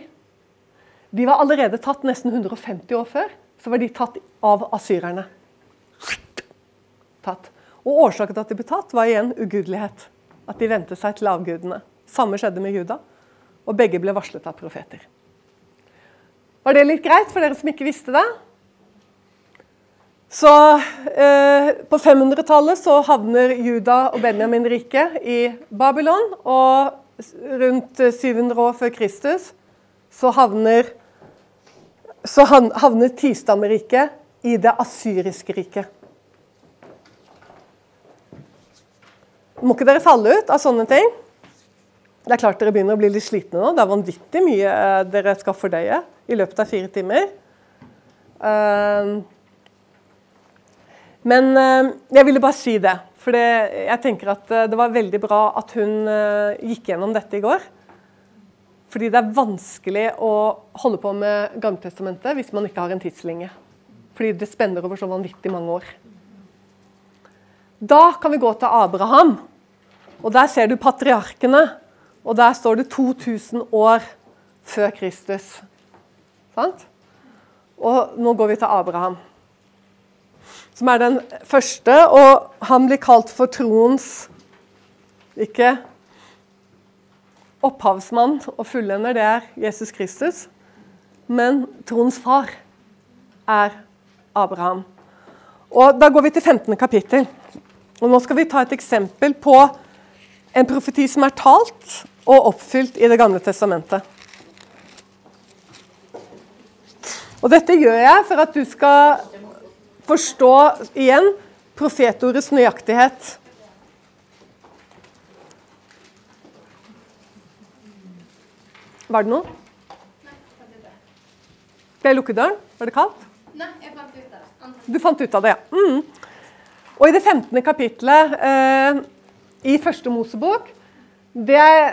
De 1.11 1.27
var 1.27 1.41
allerede 1.43 1.81
tatt 1.83 2.05
nesten 2.07 2.31
150 2.31 2.95
år 2.95 3.09
før. 3.09 3.33
Så 3.59 3.73
var 3.73 3.83
de 3.83 3.89
tatt 3.91 4.19
av 4.45 4.69
asyrerne. 4.77 5.25
Tatt. 7.27 7.51
Og 7.83 8.05
Årsaken 8.05 8.37
til 8.37 8.45
at 8.45 8.51
de 8.53 8.59
ble 8.59 8.67
tatt, 8.69 8.95
var 8.95 9.09
igjen 9.09 9.33
ugudelighet. 9.35 10.09
At 10.49 10.61
de 10.61 10.69
vendte 10.71 10.97
seg 10.99 11.17
til 11.19 11.31
avgudene. 11.31 11.81
Samme 12.09 12.39
skjedde 12.41 12.63
med 12.63 12.77
Juda. 12.77 13.01
Og 13.69 13.77
begge 13.77 14.01
ble 14.01 14.15
varslet 14.17 14.47
av 14.49 14.57
profeter. 14.57 15.03
Var 16.65 16.77
det 16.77 16.85
litt 16.87 17.05
greit 17.05 17.33
for 17.33 17.43
dere 17.43 17.57
som 17.57 17.71
ikke 17.73 17.87
visste 17.87 18.15
det? 18.15 18.25
Så 20.29 20.53
eh, 21.17 21.69
På 21.89 21.99
500-tallet 21.99 22.79
så 22.79 23.01
havner 23.07 23.55
Juda 23.65 24.11
og 24.13 24.21
Benjamin-riket 24.25 25.21
i 25.25 25.41
Babylon. 25.71 26.35
og 26.45 27.05
rundt 27.43 27.99
700 27.99 28.61
år 28.63 28.75
før 28.79 28.93
Kristus, 28.95 29.53
så 30.11 30.31
havner, 30.31 30.93
så 32.23 32.45
havner 32.47 33.11
tistammeriket 33.19 34.15
i 34.47 34.57
det 34.61 34.71
asyriske 34.79 35.57
riket. 35.57 35.89
Må 39.59 39.75
ikke 39.75 39.89
dere 39.89 40.03
falle 40.03 40.37
ut 40.39 40.53
av 40.55 40.63
sånne 40.63 40.87
ting? 40.87 41.11
Det 42.29 42.37
er 42.37 42.43
klart 42.45 42.61
dere 42.61 42.71
begynner 42.77 42.95
å 42.95 43.01
bli 43.01 43.11
litt 43.11 43.27
slitne 43.27 43.59
nå. 43.59 43.73
Det 43.75 43.83
er 43.83 43.91
vanvittig 43.91 44.45
mye 44.45 44.77
eh, 44.77 45.03
dere 45.11 45.35
skal 45.41 45.57
fordøye 45.59 46.03
i 46.29 46.39
løpet 46.39 46.63
av 46.63 46.71
fire 46.71 46.91
timer. 46.95 47.31
Ehm, 48.45 49.15
men 51.27 51.51
eh, 51.59 51.91
jeg 52.15 52.27
ville 52.29 52.43
bare 52.43 52.57
si 52.57 52.77
det. 52.83 52.95
For 53.19 53.35
jeg 53.35 53.99
tenker 54.03 54.31
at 54.33 54.53
eh, 54.55 54.69
det 54.71 54.79
var 54.79 54.95
veldig 54.95 55.21
bra 55.23 55.41
at 55.59 55.75
hun 55.77 56.07
uh, 56.07 56.55
gikk 56.63 56.93
gjennom 56.93 57.15
dette 57.15 57.39
i 57.39 57.43
går. 57.43 57.65
Fordi 58.89 59.11
det 59.13 59.21
er 59.21 59.33
vanskelig 59.37 60.05
å 60.25 60.33
holde 60.81 61.01
på 61.03 61.13
med 61.19 61.59
Gammeltestamentet 61.61 62.39
hvis 62.39 62.55
man 62.57 62.69
ikke 62.69 62.85
har 62.85 62.95
en 62.95 63.03
tidslinje. 63.03 63.51
Fordi 64.17 64.33
det 64.39 64.49
spenner 64.49 64.87
over 64.87 64.99
så 64.99 65.11
vanvittig 65.11 65.53
mange 65.53 65.81
år. 65.81 65.91
Da 67.79 68.15
kan 68.23 68.33
vi 68.33 68.41
gå 68.43 68.55
til 68.59 68.79
Abraham. 68.81 69.37
Og 70.23 70.33
Der 70.35 70.49
ser 70.51 70.71
du 70.71 70.79
patriarkene. 70.81 71.67
Og 72.25 72.37
der 72.37 72.53
står 72.53 72.81
det 72.81 72.91
2000 72.91 73.69
år 73.73 74.03
før 74.67 74.91
Kristus. 74.97 75.61
Sant? 76.57 76.87
Og 77.79 78.19
nå 78.19 78.35
går 78.35 78.55
vi 78.55 78.57
til 78.59 78.69
Abraham 78.69 79.17
som 80.79 80.89
er 80.89 81.03
den 81.03 81.21
første. 81.45 81.95
Og 82.09 82.67
han 82.71 82.87
blir 82.87 83.01
kalt 83.03 83.33
for 83.35 83.51
troens 83.51 84.29
ikke 85.39 85.77
opphavsmann 87.63 88.39
og 88.55 88.67
fullender, 88.67 89.17
det 89.17 89.23
er 89.23 89.47
Jesus 89.59 89.91
Kristus. 89.95 90.47
Men 91.27 91.65
troens 91.87 92.19
far 92.23 92.51
er 93.49 93.75
Abraham. 94.35 94.85
Og 95.71 96.01
Da 96.01 96.09
går 96.09 96.21
vi 96.21 96.31
til 96.31 96.43
15. 96.43 96.77
kapittel. 96.77 97.27
Og 98.01 98.11
Nå 98.11 98.21
skal 98.21 98.37
vi 98.37 98.45
ta 98.45 98.63
et 98.63 98.73
eksempel 98.73 99.35
på 99.35 99.57
en 100.57 100.67
profeti 100.67 101.07
som 101.11 101.27
er 101.27 101.35
talt 101.37 102.05
og 102.27 102.47
oppfylt 102.53 102.97
i 102.97 103.09
Det 103.09 103.19
gamle 103.19 103.39
testamentet. 103.39 104.03
Og 107.43 107.51
dette 107.51 107.77
gjør 107.79 107.95
jeg 107.95 108.25
for 108.27 108.43
at 108.43 108.55
du 108.55 108.65
skal 108.65 109.19
forstå 110.09 110.55
igjen 110.99 111.33
profetordets 111.79 112.51
nøyaktighet. 112.55 113.37
Var 119.09 119.25
det 119.25 119.33
noe? 119.33 119.57
Ble 121.99 122.13
jeg 122.13 122.19
lukket 122.19 122.39
døren? 122.39 122.59
Var 122.79 122.91
det 122.91 122.95
kaldt? 122.95 123.23
Nei, 123.59 123.69
jeg 123.83 123.95
fant 123.97 124.15
ut 124.15 124.35
av 124.35 124.73
det. 124.75 124.93
Du 124.93 124.99
fant 125.03 125.23
ut 125.23 125.39
av 125.39 125.47
det, 125.47 125.55
ja. 125.55 125.59
Mm. 125.73 126.03
Og 126.99 127.09
i 127.09 127.15
det 127.15 127.23
15. 127.23 127.63
kapittelet 127.65 128.35
eh, 128.51 129.01
i 129.73 129.79
første 129.83 130.11
Mosebok 130.13 130.69
det 131.33 131.59
er, 131.59 131.89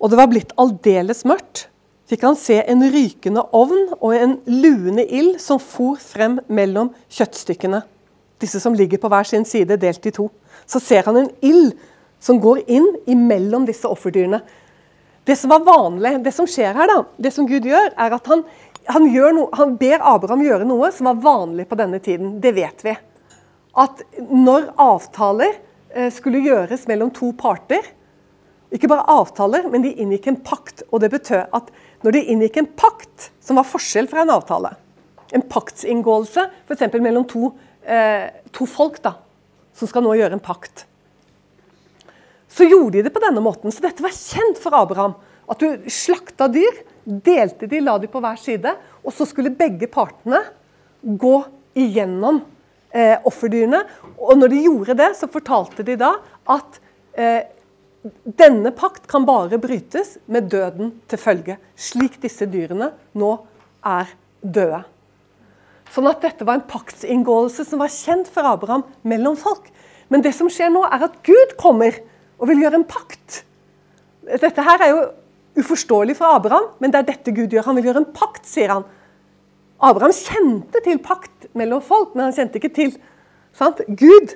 og 0.04 0.10
det 0.12 0.18
var 0.20 0.28
blitt 0.28 0.50
aldeles 0.60 1.22
mørkt, 1.24 1.70
fikk 2.10 2.26
han 2.26 2.36
se 2.36 2.58
en 2.68 2.84
rykende 2.92 3.40
ovn 3.56 3.94
og 3.94 4.10
en 4.12 4.34
luende 4.44 5.06
ild 5.08 5.38
som 5.40 5.56
for 5.62 5.96
frem 5.96 6.36
mellom 6.52 6.90
kjøttstykkene. 7.08 7.80
Disse 8.42 8.60
som 8.60 8.76
ligger 8.76 9.00
på 9.00 9.08
hver 9.08 9.24
sin 9.24 9.46
side, 9.48 9.78
delt 9.80 10.04
i 10.04 10.12
to. 10.12 10.28
Så 10.68 10.82
ser 10.84 11.08
han 11.08 11.22
en 11.22 11.30
ild 11.40 11.72
som 12.20 12.36
går 12.40 12.66
inn 12.68 12.90
imellom 13.08 13.64
disse 13.64 13.88
offerdyrene. 13.88 14.42
Det 15.24 15.38
som 15.40 15.54
var 15.54 15.64
vanlig, 15.64 16.18
det 16.20 16.34
som 16.36 16.48
skjer 16.48 16.76
her, 16.76 16.92
da, 16.92 17.00
det 17.16 17.32
som 17.32 17.48
Gud 17.48 17.64
gjør, 17.64 17.88
er 17.96 18.18
at 18.18 18.28
han, 18.28 18.44
han, 18.92 19.08
no, 19.08 19.48
han 19.56 19.72
ber 19.80 20.04
Abraham 20.04 20.44
gjøre 20.44 20.68
noe 20.68 20.92
som 20.92 21.08
var 21.08 21.24
vanlig 21.24 21.64
på 21.70 21.80
denne 21.80 22.04
tiden. 22.04 22.36
Det 22.44 22.52
vet 22.52 22.84
vi. 22.84 22.92
At 23.80 24.04
når 24.20 24.68
avtaler 24.76 25.54
eh, 25.96 26.12
skulle 26.12 26.44
gjøres 26.44 26.84
mellom 26.92 27.08
to 27.16 27.32
parter, 27.40 27.88
ikke 28.74 28.90
bare 28.90 29.06
avtaler, 29.10 29.68
men 29.70 29.84
de 29.84 29.92
inngikk 30.02 30.26
en 30.30 30.40
pakt. 30.42 30.82
Og 30.90 31.02
det 31.02 31.12
betød 31.12 31.46
at 31.54 31.68
når 32.04 32.16
de 32.16 32.24
inngikk 32.34 32.58
en 32.60 32.70
pakt, 32.76 33.30
som 33.44 33.60
var 33.60 33.68
forskjell 33.68 34.08
fra 34.10 34.24
en 34.24 34.34
avtale 34.34 34.74
En 35.34 35.42
paktsinngåelse 35.50 36.42
f.eks. 36.68 36.82
mellom 37.02 37.24
to, 37.26 37.48
eh, 37.82 38.28
to, 38.54 38.66
folk 38.70 39.00
da, 39.02 39.16
som 39.74 39.88
skal 39.90 40.04
nå 40.04 40.12
gjøre 40.14 40.36
en 40.36 40.42
pakt. 40.42 40.84
Så 42.46 42.68
gjorde 42.68 42.98
de 42.98 43.06
det 43.06 43.12
på 43.14 43.22
denne 43.24 43.42
måten. 43.42 43.72
Så 43.72 43.82
dette 43.82 44.04
var 44.04 44.14
kjent 44.14 44.60
for 44.62 44.76
Abraham. 44.78 45.16
At 45.50 45.58
du 45.58 45.88
slakta 45.90 46.46
dyr, 46.52 46.84
delte 47.04 47.66
de, 47.66 47.80
la 47.82 47.96
de 47.98 48.10
på 48.10 48.22
hver 48.22 48.38
side, 48.38 48.76
og 49.02 49.12
så 49.16 49.26
skulle 49.26 49.54
begge 49.54 49.88
partene 49.90 50.44
gå 51.02 51.34
igjennom 51.74 52.44
eh, 52.94 53.16
offerdyrene. 53.26 53.82
Og 54.18 54.38
når 54.38 54.54
de 54.54 54.62
gjorde 54.68 54.98
det, 55.00 55.10
så 55.18 55.30
fortalte 55.32 55.86
de 55.86 55.98
da 56.00 56.14
at 56.54 56.78
eh, 57.18 57.42
denne 58.04 58.72
pakt 58.76 59.06
kan 59.08 59.24
bare 59.24 59.58
brytes 59.60 60.18
med 60.28 60.50
døden 60.52 60.92
til 61.08 61.20
følge, 61.20 61.56
slik 61.76 62.18
disse 62.22 62.46
dyrene 62.50 62.90
nå 63.16 63.30
er 63.84 64.10
døde. 64.44 64.82
Sånn 65.94 66.08
at 66.10 66.24
dette 66.24 66.44
var 66.44 66.58
en 66.58 66.68
paktsinngåelse 66.68 67.64
som 67.68 67.80
var 67.80 67.92
kjent 67.92 68.28
for 68.32 68.46
Abraham 68.48 68.84
mellom 69.06 69.38
folk. 69.38 69.70
Men 70.12 70.24
det 70.24 70.34
som 70.36 70.50
skjer 70.52 70.72
nå, 70.74 70.82
er 70.84 71.06
at 71.06 71.20
Gud 71.24 71.54
kommer 71.60 71.96
og 72.40 72.48
vil 72.50 72.64
gjøre 72.64 72.82
en 72.82 72.88
pakt. 72.88 73.44
Dette 74.26 74.64
her 74.66 74.84
er 74.84 74.90
jo 74.90 75.04
uforståelig 75.62 76.16
for 76.18 76.34
Abraham, 76.34 76.72
men 76.82 76.92
det 76.92 77.00
er 77.00 77.10
dette 77.12 77.34
Gud 77.36 77.54
gjør. 77.54 77.68
Han 77.68 77.78
vil 77.78 77.88
gjøre 77.88 78.02
en 78.02 78.12
pakt, 78.16 78.44
sier 78.48 78.74
han. 78.74 78.88
Abraham 79.84 80.12
kjente 80.16 80.82
til 80.84 81.00
pakt 81.04 81.48
mellom 81.56 81.82
folk, 81.84 82.12
men 82.14 82.28
han 82.28 82.36
kjente 82.36 82.60
ikke 82.60 82.74
til 82.74 82.96
sant? 83.56 83.80
Gud 83.88 84.34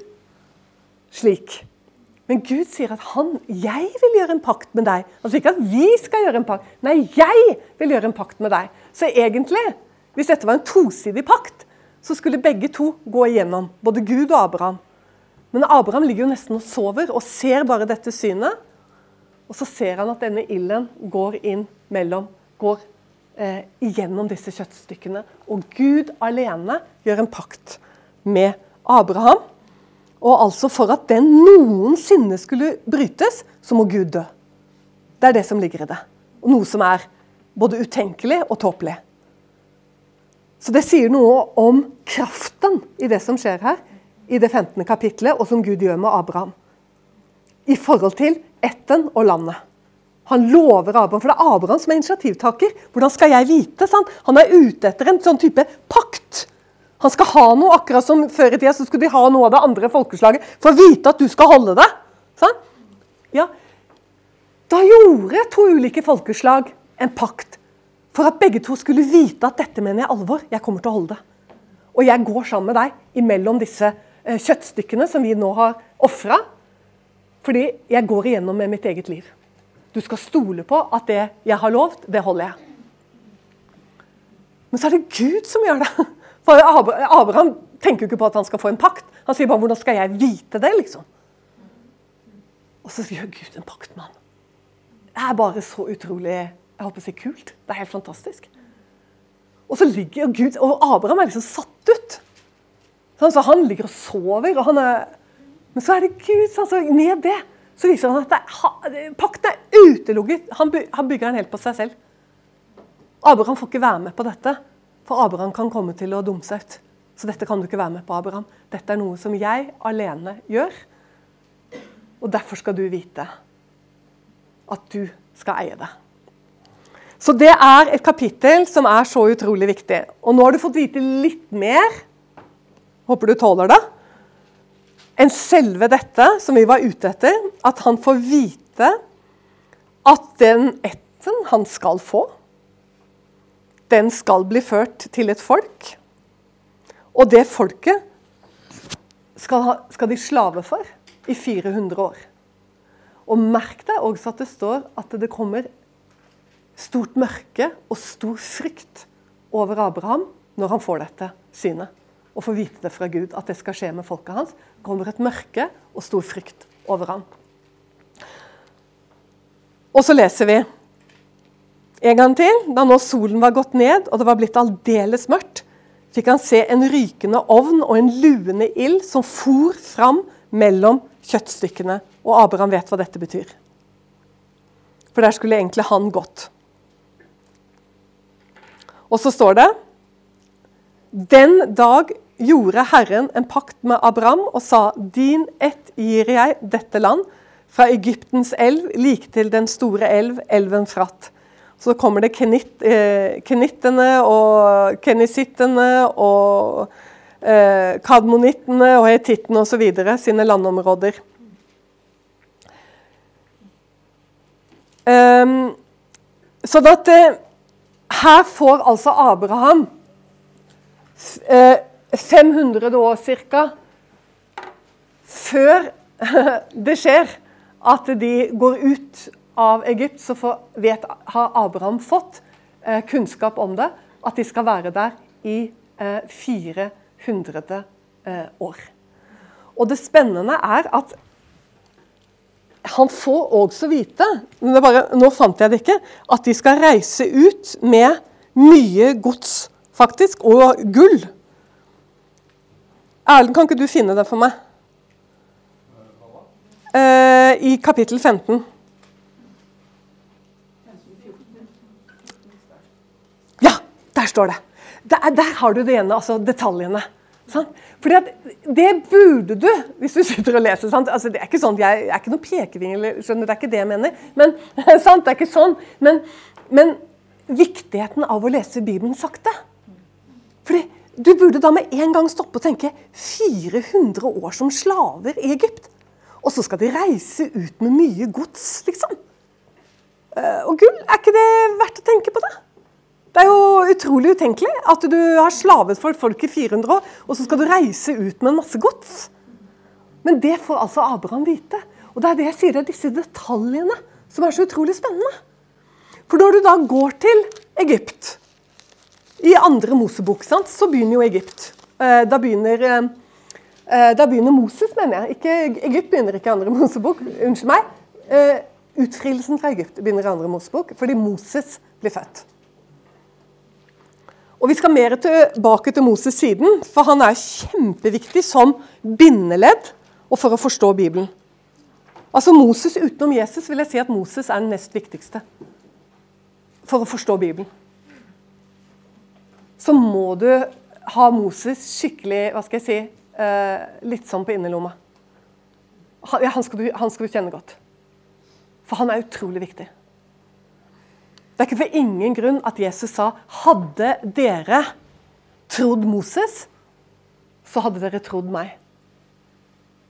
slik. 1.15 1.63
Men 2.29 2.43
Gud 2.45 2.69
sier 2.69 2.93
at 2.93 3.05
han, 3.15 3.41
'jeg 3.49 3.89
vil 4.03 4.17
gjøre 4.19 4.35
en 4.37 4.41
pakt 4.45 4.75
med 4.75 4.85
deg'. 4.85 5.05
Altså 5.25 5.37
ikke 5.37 5.55
at 5.55 5.63
vi 5.73 5.87
skal 5.97 6.25
gjøre 6.27 6.37
en 6.37 6.45
pakt. 6.45 6.65
Nei, 6.83 7.09
jeg 7.17 7.57
vil 7.79 7.89
gjøre 7.89 8.05
en 8.05 8.13
pakt 8.13 8.41
med 8.41 8.51
deg. 8.51 8.69
Så 8.93 9.09
egentlig, 9.09 9.75
hvis 10.15 10.27
dette 10.27 10.47
var 10.47 10.59
en 10.59 10.67
tosidig 10.67 11.25
pakt, 11.25 11.65
så 12.03 12.15
skulle 12.15 12.43
begge 12.43 12.69
to 12.69 12.95
gå 13.11 13.25
igjennom. 13.27 13.71
Både 13.83 14.05
Gud 14.05 14.31
og 14.31 14.43
Abraham. 14.43 14.79
Men 15.53 15.65
Abraham 15.65 16.03
ligger 16.03 16.27
jo 16.27 16.31
nesten 16.31 16.59
og 16.59 16.63
sover 16.63 17.11
og 17.11 17.23
ser 17.23 17.65
bare 17.65 17.89
dette 17.89 18.13
synet. 18.13 18.61
Og 19.49 19.57
så 19.57 19.65
ser 19.65 19.97
han 19.97 20.11
at 20.13 20.21
denne 20.21 20.45
ilden 20.45 20.89
går 21.11 21.39
inn 21.43 21.67
mellom, 21.89 22.29
går 22.61 22.81
eh, 23.41 23.63
igjennom 23.81 24.29
disse 24.29 24.53
kjøttstykkene. 24.53 25.25
Og 25.49 25.65
Gud 25.73 26.13
alene 26.21 26.83
gjør 27.07 27.25
en 27.25 27.31
pakt 27.33 27.79
med 28.29 28.53
Abraham. 28.85 29.41
Og 30.19 30.35
altså 30.45 30.71
for 30.73 30.91
at 30.91 31.07
den 31.11 31.29
noensinne 31.45 32.39
skulle 32.41 32.77
brytes, 32.91 33.45
så 33.63 33.77
må 33.79 33.87
Gud 33.91 34.11
dø. 34.17 34.25
Det 35.19 35.31
er 35.31 35.37
det 35.39 35.45
som 35.47 35.61
ligger 35.63 35.85
i 35.85 35.91
det. 35.91 35.99
Noe 36.49 36.67
som 36.67 36.83
er 36.87 37.05
både 37.59 37.81
utenkelig 37.83 38.41
og 38.47 38.59
tåpelig. 38.63 38.97
Så 40.59 40.75
det 40.75 40.83
sier 40.87 41.11
noe 41.11 41.45
om 41.59 41.85
kraften 42.09 42.81
i 42.99 43.11
det 43.11 43.21
som 43.23 43.39
skjer 43.39 43.63
her, 43.63 43.79
i 44.29 44.41
det 44.43 44.51
15. 44.51 44.83
kapitlet, 44.85 45.39
og 45.39 45.47
som 45.49 45.63
Gud 45.65 45.81
gjør 45.83 45.99
med 46.01 46.11
Abraham. 46.11 46.53
I 47.71 47.77
forhold 47.79 48.19
til 48.19 48.41
ætten 48.65 49.07
og 49.15 49.25
landet. 49.29 49.57
Han 50.29 50.51
lover 50.53 50.93
Abraham, 50.93 51.23
for 51.23 51.31
det 51.31 51.37
er 51.39 51.55
Abraham 51.55 51.81
som 51.81 51.93
er 51.93 52.01
initiativtaker. 52.01 52.75
Hvordan 52.93 53.13
skal 53.15 53.33
jeg 53.33 53.49
vite? 53.49 53.89
Sant? 53.89 54.11
Han 54.27 54.41
er 54.41 54.53
ute 54.53 54.91
etter 54.91 55.09
en 55.09 55.21
sånn 55.25 55.41
type 55.41 55.65
pakt 55.89 56.45
han 56.99 57.13
skal 57.15 57.31
ha 57.31 57.45
noe, 57.55 57.77
akkurat 57.77 58.05
som 58.05 58.25
før 58.33 58.57
i 58.57 58.59
tida 58.59 58.73
så 58.75 58.87
skulle 58.87 59.07
de 59.07 59.13
ha 59.13 59.23
noe 59.31 59.47
av 59.47 59.55
det 59.55 59.63
andre 59.69 59.91
folkeslaget 59.93 60.47
for 60.59 60.73
å 60.73 60.79
vite 60.79 61.13
at 61.13 61.21
du 61.21 61.29
skal 61.31 61.53
holde 61.53 61.77
det. 61.79 61.87
Sånn? 62.41 62.57
Ja. 63.37 63.47
Da 64.69 64.83
gjorde 64.83 65.47
to 65.55 65.69
ulike 65.79 66.03
folkeslag 66.05 66.73
en 66.99 67.15
pakt 67.15 67.57
for 68.17 68.27
at 68.27 68.41
begge 68.41 68.61
to 68.65 68.75
skulle 68.77 69.07
vite 69.07 69.47
at 69.47 69.61
dette 69.61 69.83
mener 69.85 70.03
jeg 70.03 70.11
alvor. 70.11 70.43
Jeg 70.51 70.63
kommer 70.65 70.83
til 70.83 70.91
å 70.91 70.97
holde 70.99 71.15
det. 71.15 71.23
Og 71.95 72.07
jeg 72.07 72.27
går 72.27 72.51
sammen 72.51 72.73
med 72.73 72.79
deg 72.79 73.23
imellom 73.23 73.63
disse 73.63 73.93
eh, 73.93 74.39
kjøttstykkene 74.43 75.07
som 75.11 75.23
vi 75.23 75.39
nå 75.39 75.53
har 75.55 75.79
ofra. 76.03 76.41
Fordi 77.47 77.65
jeg 77.95 78.11
går 78.11 78.33
igjennom 78.33 78.59
med 78.59 78.75
mitt 78.75 78.87
eget 78.91 79.11
liv. 79.11 79.27
Du 79.95 80.03
skal 80.03 80.19
stole 80.21 80.67
på 80.67 80.83
at 80.95 81.07
det 81.07 81.23
jeg 81.47 81.63
har 81.63 81.75
lovt, 81.75 82.05
det 82.11 82.27
holder 82.27 82.51
jeg. 82.51 82.65
Men 84.69 84.81
så 84.81 84.91
er 84.91 84.99
det 84.99 85.07
Gud 85.15 85.47
som 85.49 85.65
gjør 85.65 85.87
det. 85.87 86.09
For 86.49 86.57
Abraham 86.65 87.53
tenker 87.85 88.07
jo 88.07 88.09
ikke 88.09 88.23
på 88.23 88.29
at 88.31 88.37
han 88.39 88.47
skal 88.49 88.61
få 88.63 88.71
en 88.73 88.81
pakt. 88.81 89.05
Han 89.27 89.37
sier 89.37 89.47
bare 89.47 89.61
'hvordan 89.61 89.77
skal 89.77 89.97
jeg 89.97 90.21
vite 90.21 90.59
det'? 90.59 90.79
liksom? 90.79 91.03
Og 92.85 92.91
så 92.91 93.03
gjør 93.03 93.27
Gud 93.27 93.57
en 93.57 93.63
pakt 93.63 93.97
med. 93.97 94.09
Det 95.13 95.23
er 95.29 95.35
bare 95.35 95.61
så 95.61 95.85
utrolig 95.85 96.31
jeg 96.31 96.51
håper 96.81 97.01
å 97.01 97.05
si 97.05 97.13
kult. 97.13 97.53
Det 97.67 97.75
er 97.75 97.83
helt 97.83 97.91
fantastisk. 97.91 98.49
Og 99.69 99.77
så 99.77 99.85
ligger 99.85 100.33
Gud, 100.33 100.57
og 100.57 100.79
Abraham 100.95 101.19
er 101.19 101.29
liksom 101.29 101.43
satt 101.43 101.91
ut. 101.91 102.21
Sånn, 103.19 103.33
så 103.33 103.41
han 103.41 103.67
ligger 103.67 103.85
og 103.85 103.91
sover. 103.91 104.59
og 104.59 104.65
han 104.65 104.79
er, 104.79 105.05
Men 105.75 105.83
så 105.83 105.97
er 105.97 106.01
det 106.01 106.19
Gud. 106.19 106.49
Så 106.55 106.93
med 106.95 107.23
det 107.23 107.43
så 107.77 107.89
viser 107.89 108.09
han 108.09 108.23
at 108.23 108.31
det, 108.31 109.17
pakten 109.19 109.51
er 109.51 109.59
utelukket. 109.91 110.49
Han 110.53 111.09
bygger 111.09 111.27
den 111.27 111.35
helt 111.35 111.51
på 111.51 111.59
seg 111.59 111.77
selv. 111.77 111.91
Abraham 113.23 113.57
får 113.57 113.67
ikke 113.69 113.81
være 113.81 113.99
med 113.99 114.13
på 114.17 114.23
dette. 114.23 114.57
For 115.09 115.25
Abraham 115.25 115.55
kan 115.57 115.71
komme 115.73 115.95
til 115.97 116.13
å 116.13 116.21
dumme 116.25 116.45
ut. 116.45 116.79
Så 117.19 117.27
dette 117.27 117.47
kan 117.49 117.59
du 117.59 117.67
ikke 117.67 117.81
være 117.81 117.97
med 117.97 118.05
på, 118.07 118.15
Abraham. 118.15 118.45
Dette 118.71 118.93
er 118.93 119.01
noe 119.01 119.17
som 119.19 119.33
jeg 119.35 119.71
alene 119.89 120.37
gjør. 120.53 120.75
Og 122.21 122.29
derfor 122.31 122.61
skal 122.61 122.77
du 122.77 122.85
vite 122.93 123.25
at 124.69 124.85
du 124.93 125.09
skal 125.39 125.63
eie 125.65 125.79
det. 125.81 125.89
Så 127.19 127.33
det 127.35 127.51
er 127.51 127.91
et 127.97 128.05
kapittel 128.05 128.69
som 128.71 128.87
er 128.87 129.09
så 129.09 129.25
utrolig 129.33 129.71
viktig. 129.73 130.05
Og 130.23 130.37
nå 130.37 130.45
har 130.45 130.55
du 130.55 130.63
fått 130.63 130.79
vite 130.79 131.03
litt 131.03 131.49
mer 131.51 132.05
Håper 133.09 133.31
du 133.31 133.39
tåler 133.41 133.71
det. 133.71 133.79
Enn 135.17 135.31
selve 135.33 135.87
dette 135.89 136.27
som 136.45 136.59
vi 136.59 136.67
var 136.69 136.83
ute 136.85 137.09
etter, 137.09 137.39
at 137.65 137.79
han 137.87 137.97
får 138.05 138.19
vite 138.21 138.91
at 140.05 140.27
den 140.43 140.75
etten 140.85 141.39
han 141.49 141.65
skal 141.65 141.97
få, 142.05 142.27
den 143.93 144.11
skal 144.13 144.45
bli 144.49 144.61
ført 144.65 145.09
til 145.15 145.33
et 145.33 145.41
folk. 145.41 145.95
Og 147.17 147.31
det 147.33 147.45
folket 147.49 148.05
skal, 149.39 149.65
ha, 149.65 149.77
skal 149.93 150.11
de 150.11 150.19
slave 150.21 150.63
for 150.67 150.85
i 151.29 151.35
400 151.37 152.03
år. 152.03 152.19
Og 153.29 153.41
merk 153.41 153.85
deg 153.89 154.05
også 154.05 154.33
at 154.33 154.43
det 154.43 154.49
står 154.51 154.87
at 154.99 155.17
det 155.21 155.31
kommer 155.33 155.69
stort 156.79 157.17
mørke 157.19 157.71
og 157.89 157.99
stor 158.01 158.39
frykt 158.41 159.07
over 159.53 159.81
Abraham 159.89 160.29
når 160.59 160.75
han 160.75 160.85
får 160.85 161.03
dette 161.05 161.31
synet. 161.55 161.93
Og 162.39 162.45
får 162.47 162.55
vite 162.55 162.83
det 162.85 162.93
fra 162.95 163.09
Gud, 163.11 163.33
at 163.35 163.49
det 163.51 163.57
skal 163.59 163.75
skje 163.75 163.91
med 163.97 164.07
folket 164.07 164.37
hans. 164.37 164.55
Det 164.55 164.85
kommer 164.87 165.09
et 165.11 165.19
mørke 165.23 165.67
og 165.91 166.05
stor 166.07 166.23
frykt 166.23 166.69
over 166.87 167.11
ham. 167.11 167.25
Og 169.91 170.05
så 170.07 170.15
leser 170.15 170.47
vi 170.47 170.59
en 172.01 172.19
gang 172.21 172.35
til. 172.39 172.61
Da 172.75 172.85
nå 172.87 172.99
solen 173.03 173.41
var 173.43 173.55
gått 173.57 173.77
ned 173.79 174.11
og 174.11 174.21
det 174.21 174.29
var 174.29 174.39
blitt 174.41 174.59
aldeles 174.59 175.29
mørkt, 175.31 175.65
fikk 176.15 176.31
han 176.33 176.43
se 176.43 176.65
en 176.67 176.87
rykende 176.91 177.41
ovn 177.53 177.83
og 177.85 177.97
en 177.99 178.13
luende 178.23 178.71
ild 178.79 179.05
som 179.07 179.25
for 179.27 179.77
fram 179.77 180.23
mellom 180.51 181.03
kjøttstykkene. 181.29 182.01
Og 182.25 182.39
Abraham 182.43 182.73
vet 182.73 182.89
hva 182.91 183.01
dette 183.01 183.21
betyr. 183.21 183.51
For 185.13 185.25
der 185.25 185.35
skulle 185.35 185.59
egentlig 185.59 185.87
han 185.89 186.11
gått. 186.15 186.49
Og 189.09 189.21
så 189.23 189.33
står 189.33 189.55
det 189.57 189.69
Den 191.33 191.75
dag 191.75 192.11
gjorde 192.39 192.85
Herren 192.93 193.31
en 193.35 193.47
pakt 193.49 193.77
med 193.83 193.99
Abraham 194.05 194.45
og 194.53 194.61
sa 194.63 194.93
Din 194.97 195.47
ett 195.59 195.91
gir 195.97 196.29
jeg 196.31 196.59
dette 196.63 197.01
land, 197.03 197.25
fra 197.69 197.89
Egyptens 197.93 198.55
elv 198.57 198.87
like 198.97 199.29
til 199.35 199.51
den 199.53 199.67
store 199.69 200.09
elv, 200.09 200.39
elven 200.49 200.87
Fratt. 200.89 201.29
Så 201.79 201.95
kommer 201.95 202.25
det 202.25 202.35
kenit, 202.35 202.71
eh, 202.83 203.39
kenittene 203.47 204.09
og 204.27 204.99
kenisittene 205.05 206.09
og 206.11 206.89
eh, 207.43 208.01
kadmonittene 208.03 208.97
og 208.99 209.07
hetittene 209.07 209.63
osv. 209.63 209.85
sine 210.19 210.47
landområder. 210.47 211.21
Um, 215.09 215.77
sånn 216.69 216.89
at 216.91 217.09
eh, 217.09 217.37
her 218.21 218.43
får 218.45 218.83
altså 218.91 219.15
Abraham 219.31 219.87
eh, 221.49 221.79
500 222.13 222.97
år 222.99 223.17
ca. 223.49 223.63
før 225.25 225.89
det 226.89 226.99
skjer 226.99 227.31
at 227.89 228.11
de 228.21 228.33
går 228.59 228.79
ut 228.83 229.25
av 229.59 229.83
Egypt, 229.91 230.21
så 230.23 230.37
får, 230.39 230.59
vet, 230.79 231.05
har 231.35 231.51
Abraham 231.59 231.99
fått 231.99 232.43
eh, 232.83 233.05
kunnskap 233.07 233.59
om 233.59 233.75
det, 233.79 233.89
at 234.23 234.37
de 234.39 234.45
skal 234.47 234.67
være 234.69 234.93
der 234.95 235.17
i 235.43 235.59
eh, 235.99 236.21
400 236.31 237.83
eh, 238.25 238.45
år. 238.63 238.79
Og 239.79 239.91
det 239.91 239.99
spennende 239.99 240.59
er 240.63 240.87
at 240.95 241.17
han 242.89 243.11
får 243.13 243.53
også 243.59 243.89
vite 243.91 244.27
bare, 244.61 245.09
Nå 245.19 245.29
fant 245.35 245.61
jeg 245.61 245.71
det 245.71 245.81
ikke. 245.83 245.99
At 246.33 246.47
de 246.47 246.55
skal 246.57 246.81
reise 246.81 247.27
ut 247.27 247.75
med 247.83 248.23
mye 248.59 249.13
gods, 249.23 249.69
faktisk, 249.95 250.45
og 250.47 250.79
gull. 250.95 251.21
Erlend, 253.29 253.53
kan 253.55 253.69
ikke 253.69 253.79
du 253.79 253.87
finne 253.91 254.17
det 254.17 254.25
for 254.27 254.41
meg? 254.41 254.57
Eh, 256.97 257.53
I 257.75 257.77
kapittel 257.85 258.19
15. 258.23 258.63
Der 264.19 264.27
står 264.27 264.51
det. 264.51 264.59
Der, 265.09 265.31
der 265.31 265.55
har 265.61 265.75
du 265.77 265.85
det 265.87 265.95
ene, 265.95 266.15
altså 266.17 266.39
detaljene. 266.43 267.05
Sant? 267.49 267.69
Fordi 268.03 268.15
at 268.15 268.27
Det 268.77 268.89
burde 269.11 269.55
du, 269.57 269.71
hvis 269.99 270.13
du 270.19 270.23
sitter 270.23 270.59
og 270.59 270.63
leser. 270.63 270.93
Altså, 270.93 271.31
det 271.33 271.41
er 271.41 271.49
ikke 271.49 271.61
sånn, 271.63 271.79
Jeg, 271.81 272.05
jeg 272.07 272.13
er 272.13 272.21
ikke 272.21 272.35
noen 272.35 272.45
pekefinger, 272.45 272.99
det 273.23 273.49
er 273.49 273.57
ikke 273.57 273.71
det 273.73 273.81
jeg 273.81 273.89
mener. 273.89 274.17
Men, 274.37 274.55
sant? 275.07 275.25
Det 275.25 275.33
er 275.33 275.39
ikke 275.39 275.51
sånn. 275.51 275.77
Men, 276.05 276.21
men 276.71 276.97
viktigheten 277.49 278.27
av 278.29 278.45
å 278.45 278.53
lese 278.53 278.85
Bibelen 278.85 279.17
sakte. 279.17 279.55
Fordi 280.69 280.85
Du 281.19 281.33
burde 281.35 281.59
da 281.59 281.73
med 281.75 281.91
en 281.91 282.13
gang 282.15 282.29
stoppe 282.31 282.61
og 282.61 282.63
tenke 282.63 282.93
400 283.11 284.23
år 284.29 284.53
som 284.55 284.69
slaver 284.71 285.35
i 285.43 285.51
Egypt. 285.51 285.89
Og 286.45 286.53
så 286.55 286.63
skal 286.63 286.79
de 286.79 286.93
reise 286.95 287.49
ut 287.51 287.81
med 287.83 287.91
mye 287.91 288.29
gods, 288.31 288.85
liksom. 288.87 289.17
Eh, 290.39 290.61
og 290.63 290.79
gull, 290.79 291.01
er 291.03 291.19
ikke 291.19 291.35
det 291.35 291.49
verdt 291.81 291.99
å 291.99 292.07
tenke 292.07 292.31
på 292.31 292.45
det? 292.45 292.53
Det 293.39 293.45
er 293.45 293.53
jo 293.55 293.91
utrolig 293.93 294.33
utenkelig 294.35 294.71
at 294.91 295.05
du 295.07 295.21
har 295.39 295.53
slavet 295.55 296.01
for 296.03 296.17
folk 296.19 296.41
i 296.43 296.49
400 296.51 296.91
år, 296.91 297.05
og 297.23 297.37
så 297.39 297.45
skal 297.45 297.61
du 297.61 297.69
reise 297.71 298.11
ut 298.17 298.41
med 298.43 298.49
en 298.51 298.57
masse 298.57 298.81
gods. 298.83 299.13
Men 300.27 300.41
det 300.43 300.57
får 300.65 300.81
altså 300.83 301.05
Abraham 301.07 301.45
vite. 301.47 301.79
Og 302.17 302.19
det 302.19 302.33
er 302.33 302.41
det 302.41 302.49
jeg 302.49 302.57
sier, 302.57 302.75
det 302.75 302.81
er 302.81 302.89
disse 302.89 303.13
detaljene 303.15 303.95
som 304.27 304.43
er 304.43 304.57
så 304.57 304.67
utrolig 304.67 304.99
spennende. 304.99 305.31
For 306.27 306.43
når 306.43 306.59
du 306.59 306.61
da 306.67 306.75
går 306.91 307.15
til 307.29 307.45
Egypt 307.85 308.33
I 309.47 309.55
andre 309.55 309.95
Mosebok 309.95 310.43
sant, 310.43 310.67
så 310.67 310.91
begynner 310.91 311.21
jo 311.21 311.25
Egypt. 311.29 311.71
Eh, 312.03 312.27
da 312.27 312.43
begynner, 312.43 312.87
eh, 312.91 313.09
eh, 313.87 314.11
da 314.19 314.27
begynner 314.27 314.59
Moses, 314.59 314.99
mener 314.99 315.29
jeg. 315.29 315.39
Ikke, 315.39 315.57
Egypt 315.93 316.11
begynner 316.11 316.43
ikke 316.43 316.51
i 316.51 316.57
andre 316.59 316.75
Mosebok. 316.81 317.23
Unnskyld 317.23 317.71
meg. 317.71 318.67
Utfrielsen 318.99 319.63
fra 319.63 319.71
Egypt 319.79 320.03
begynner 320.03 320.27
i 320.27 320.35
andre 320.35 320.51
Mosebok 320.51 320.97
fordi 320.99 321.15
Moses 321.15 321.79
blir 322.03 322.19
født. 322.19 322.49
Og 324.59 324.69
Vi 324.69 324.75
skal 324.75 324.91
mer 324.91 325.15
tilbake 325.15 325.93
til 325.95 326.03
Moses 326.03 326.35
siden, 326.35 326.83
for 326.83 327.07
han 327.07 327.23
er 327.23 327.39
kjempeviktig 327.39 328.43
som 328.43 328.75
bindeledd 329.03 329.93
og 330.29 330.39
for 330.39 330.55
å 330.55 330.59
forstå 330.59 330.93
Bibelen. 330.99 331.29
Altså 332.35 332.53
Moses 332.53 332.99
utenom 332.99 333.37
Jesus 333.37 333.69
vil 333.71 333.81
jeg 333.85 333.93
si 333.93 334.01
at 334.03 334.11
Moses 334.13 334.51
er 334.51 334.61
den 334.61 334.73
nest 334.75 334.95
viktigste 334.95 335.41
for 336.89 337.05
å 337.05 337.09
forstå 337.09 337.37
Bibelen. 337.41 337.69
Så 339.79 339.95
må 339.95 340.35
du 340.37 340.51
ha 341.15 341.29
Moses 341.33 341.85
skikkelig 341.95 342.49
hva 342.53 342.63
skal 342.67 342.81
jeg 342.81 342.87
si, 342.87 342.99
eh, 343.39 343.87
litt 344.03 344.27
sånn 344.29 344.45
på 344.45 344.57
innerlomma. 344.57 344.93
Han, 346.29 346.63
skal 346.67 346.81
du, 346.83 346.89
han 346.93 347.11
skal 347.15 347.29
du 347.29 347.33
kjenne 347.33 347.55
godt. 347.55 347.77
For 348.89 349.01
han 349.01 349.13
er 349.13 349.23
utrolig 349.23 349.63
viktig. 349.63 349.87
Det 351.59 351.65
er 351.65 351.67
ikke 351.73 351.81
for 351.81 351.97
ingen 351.99 352.37
grunn 352.39 352.61
at 352.63 352.77
Jesus 352.79 353.17
sa 353.19 353.33
hadde 353.65 354.13
dere 354.23 354.85
trodd 355.67 356.05
Moses, 356.07 356.69
så 357.67 357.83
hadde 357.83 357.99
dere 357.99 358.21
trodd 358.23 358.47
meg. 358.47 358.77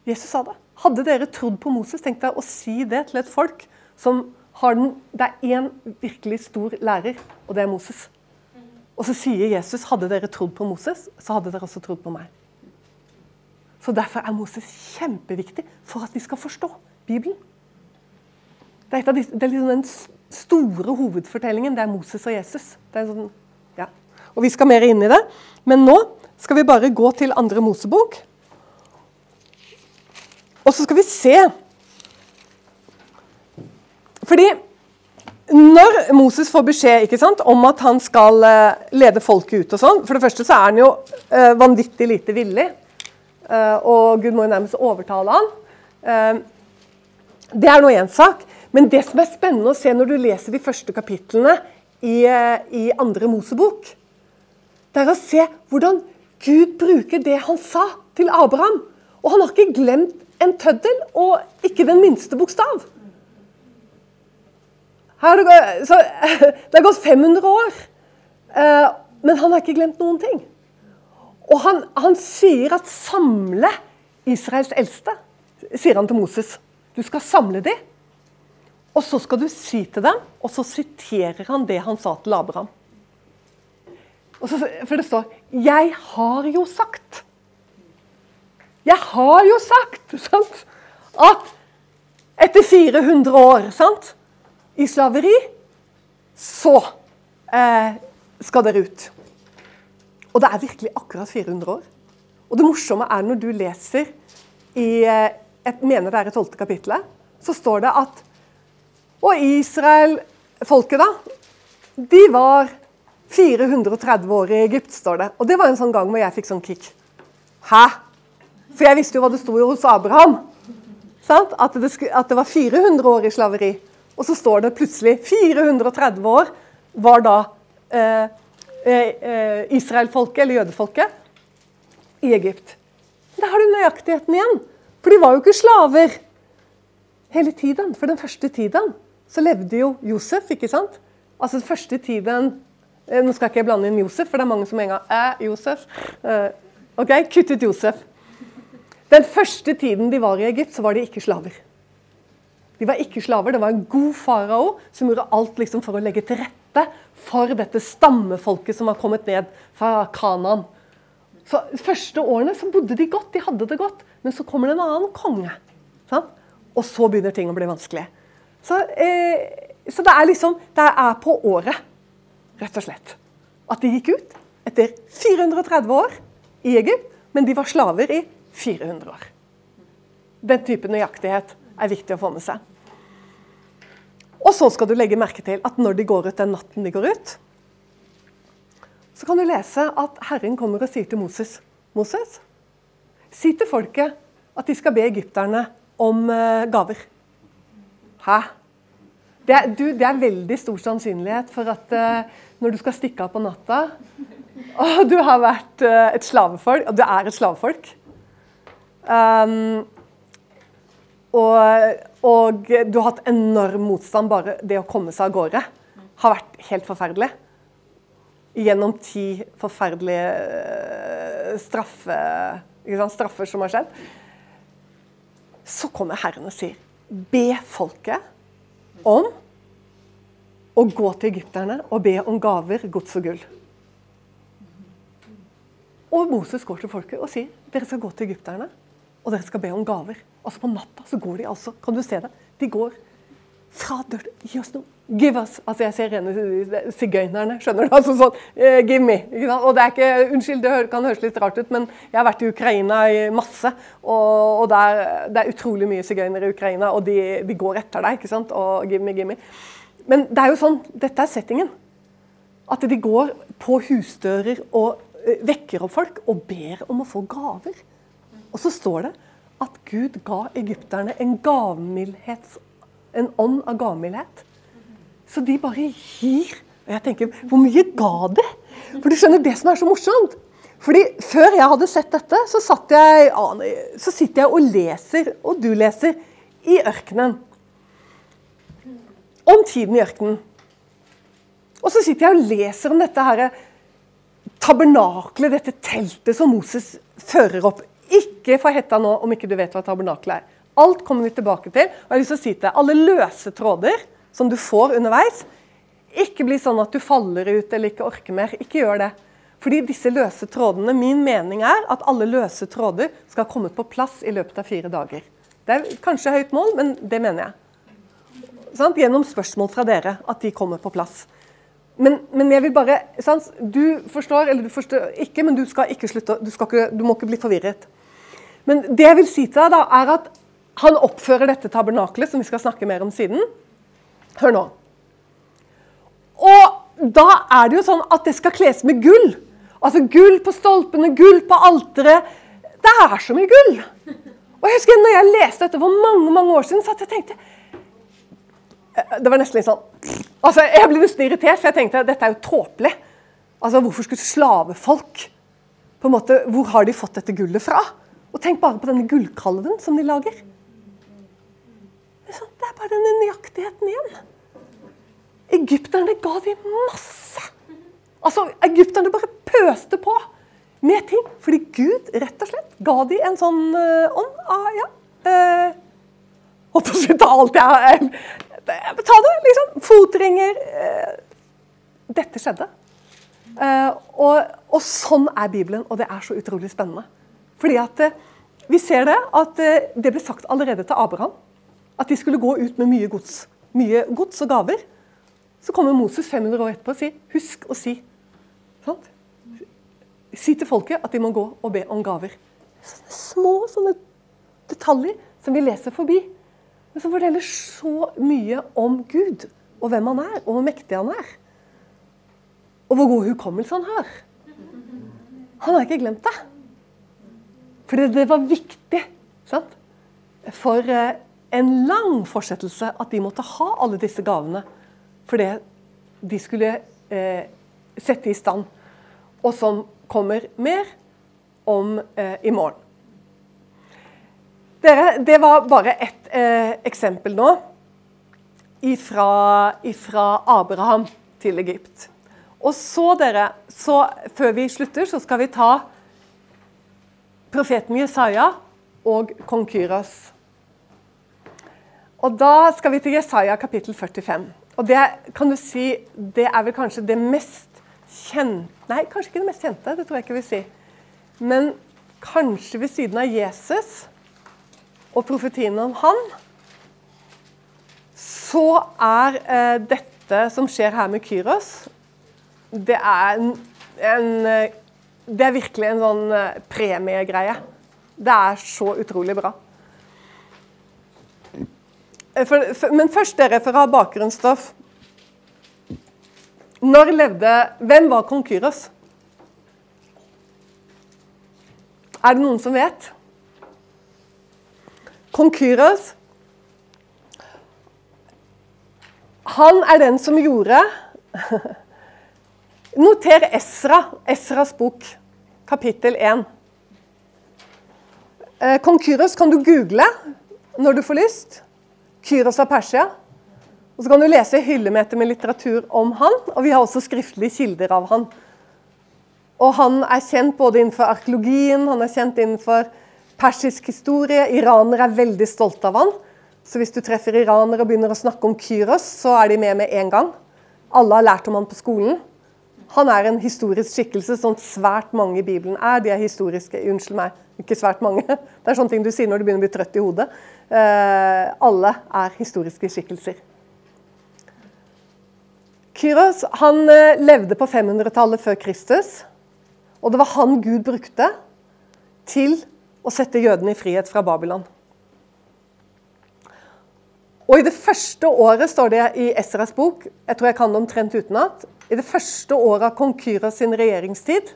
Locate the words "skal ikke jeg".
143.37-143.69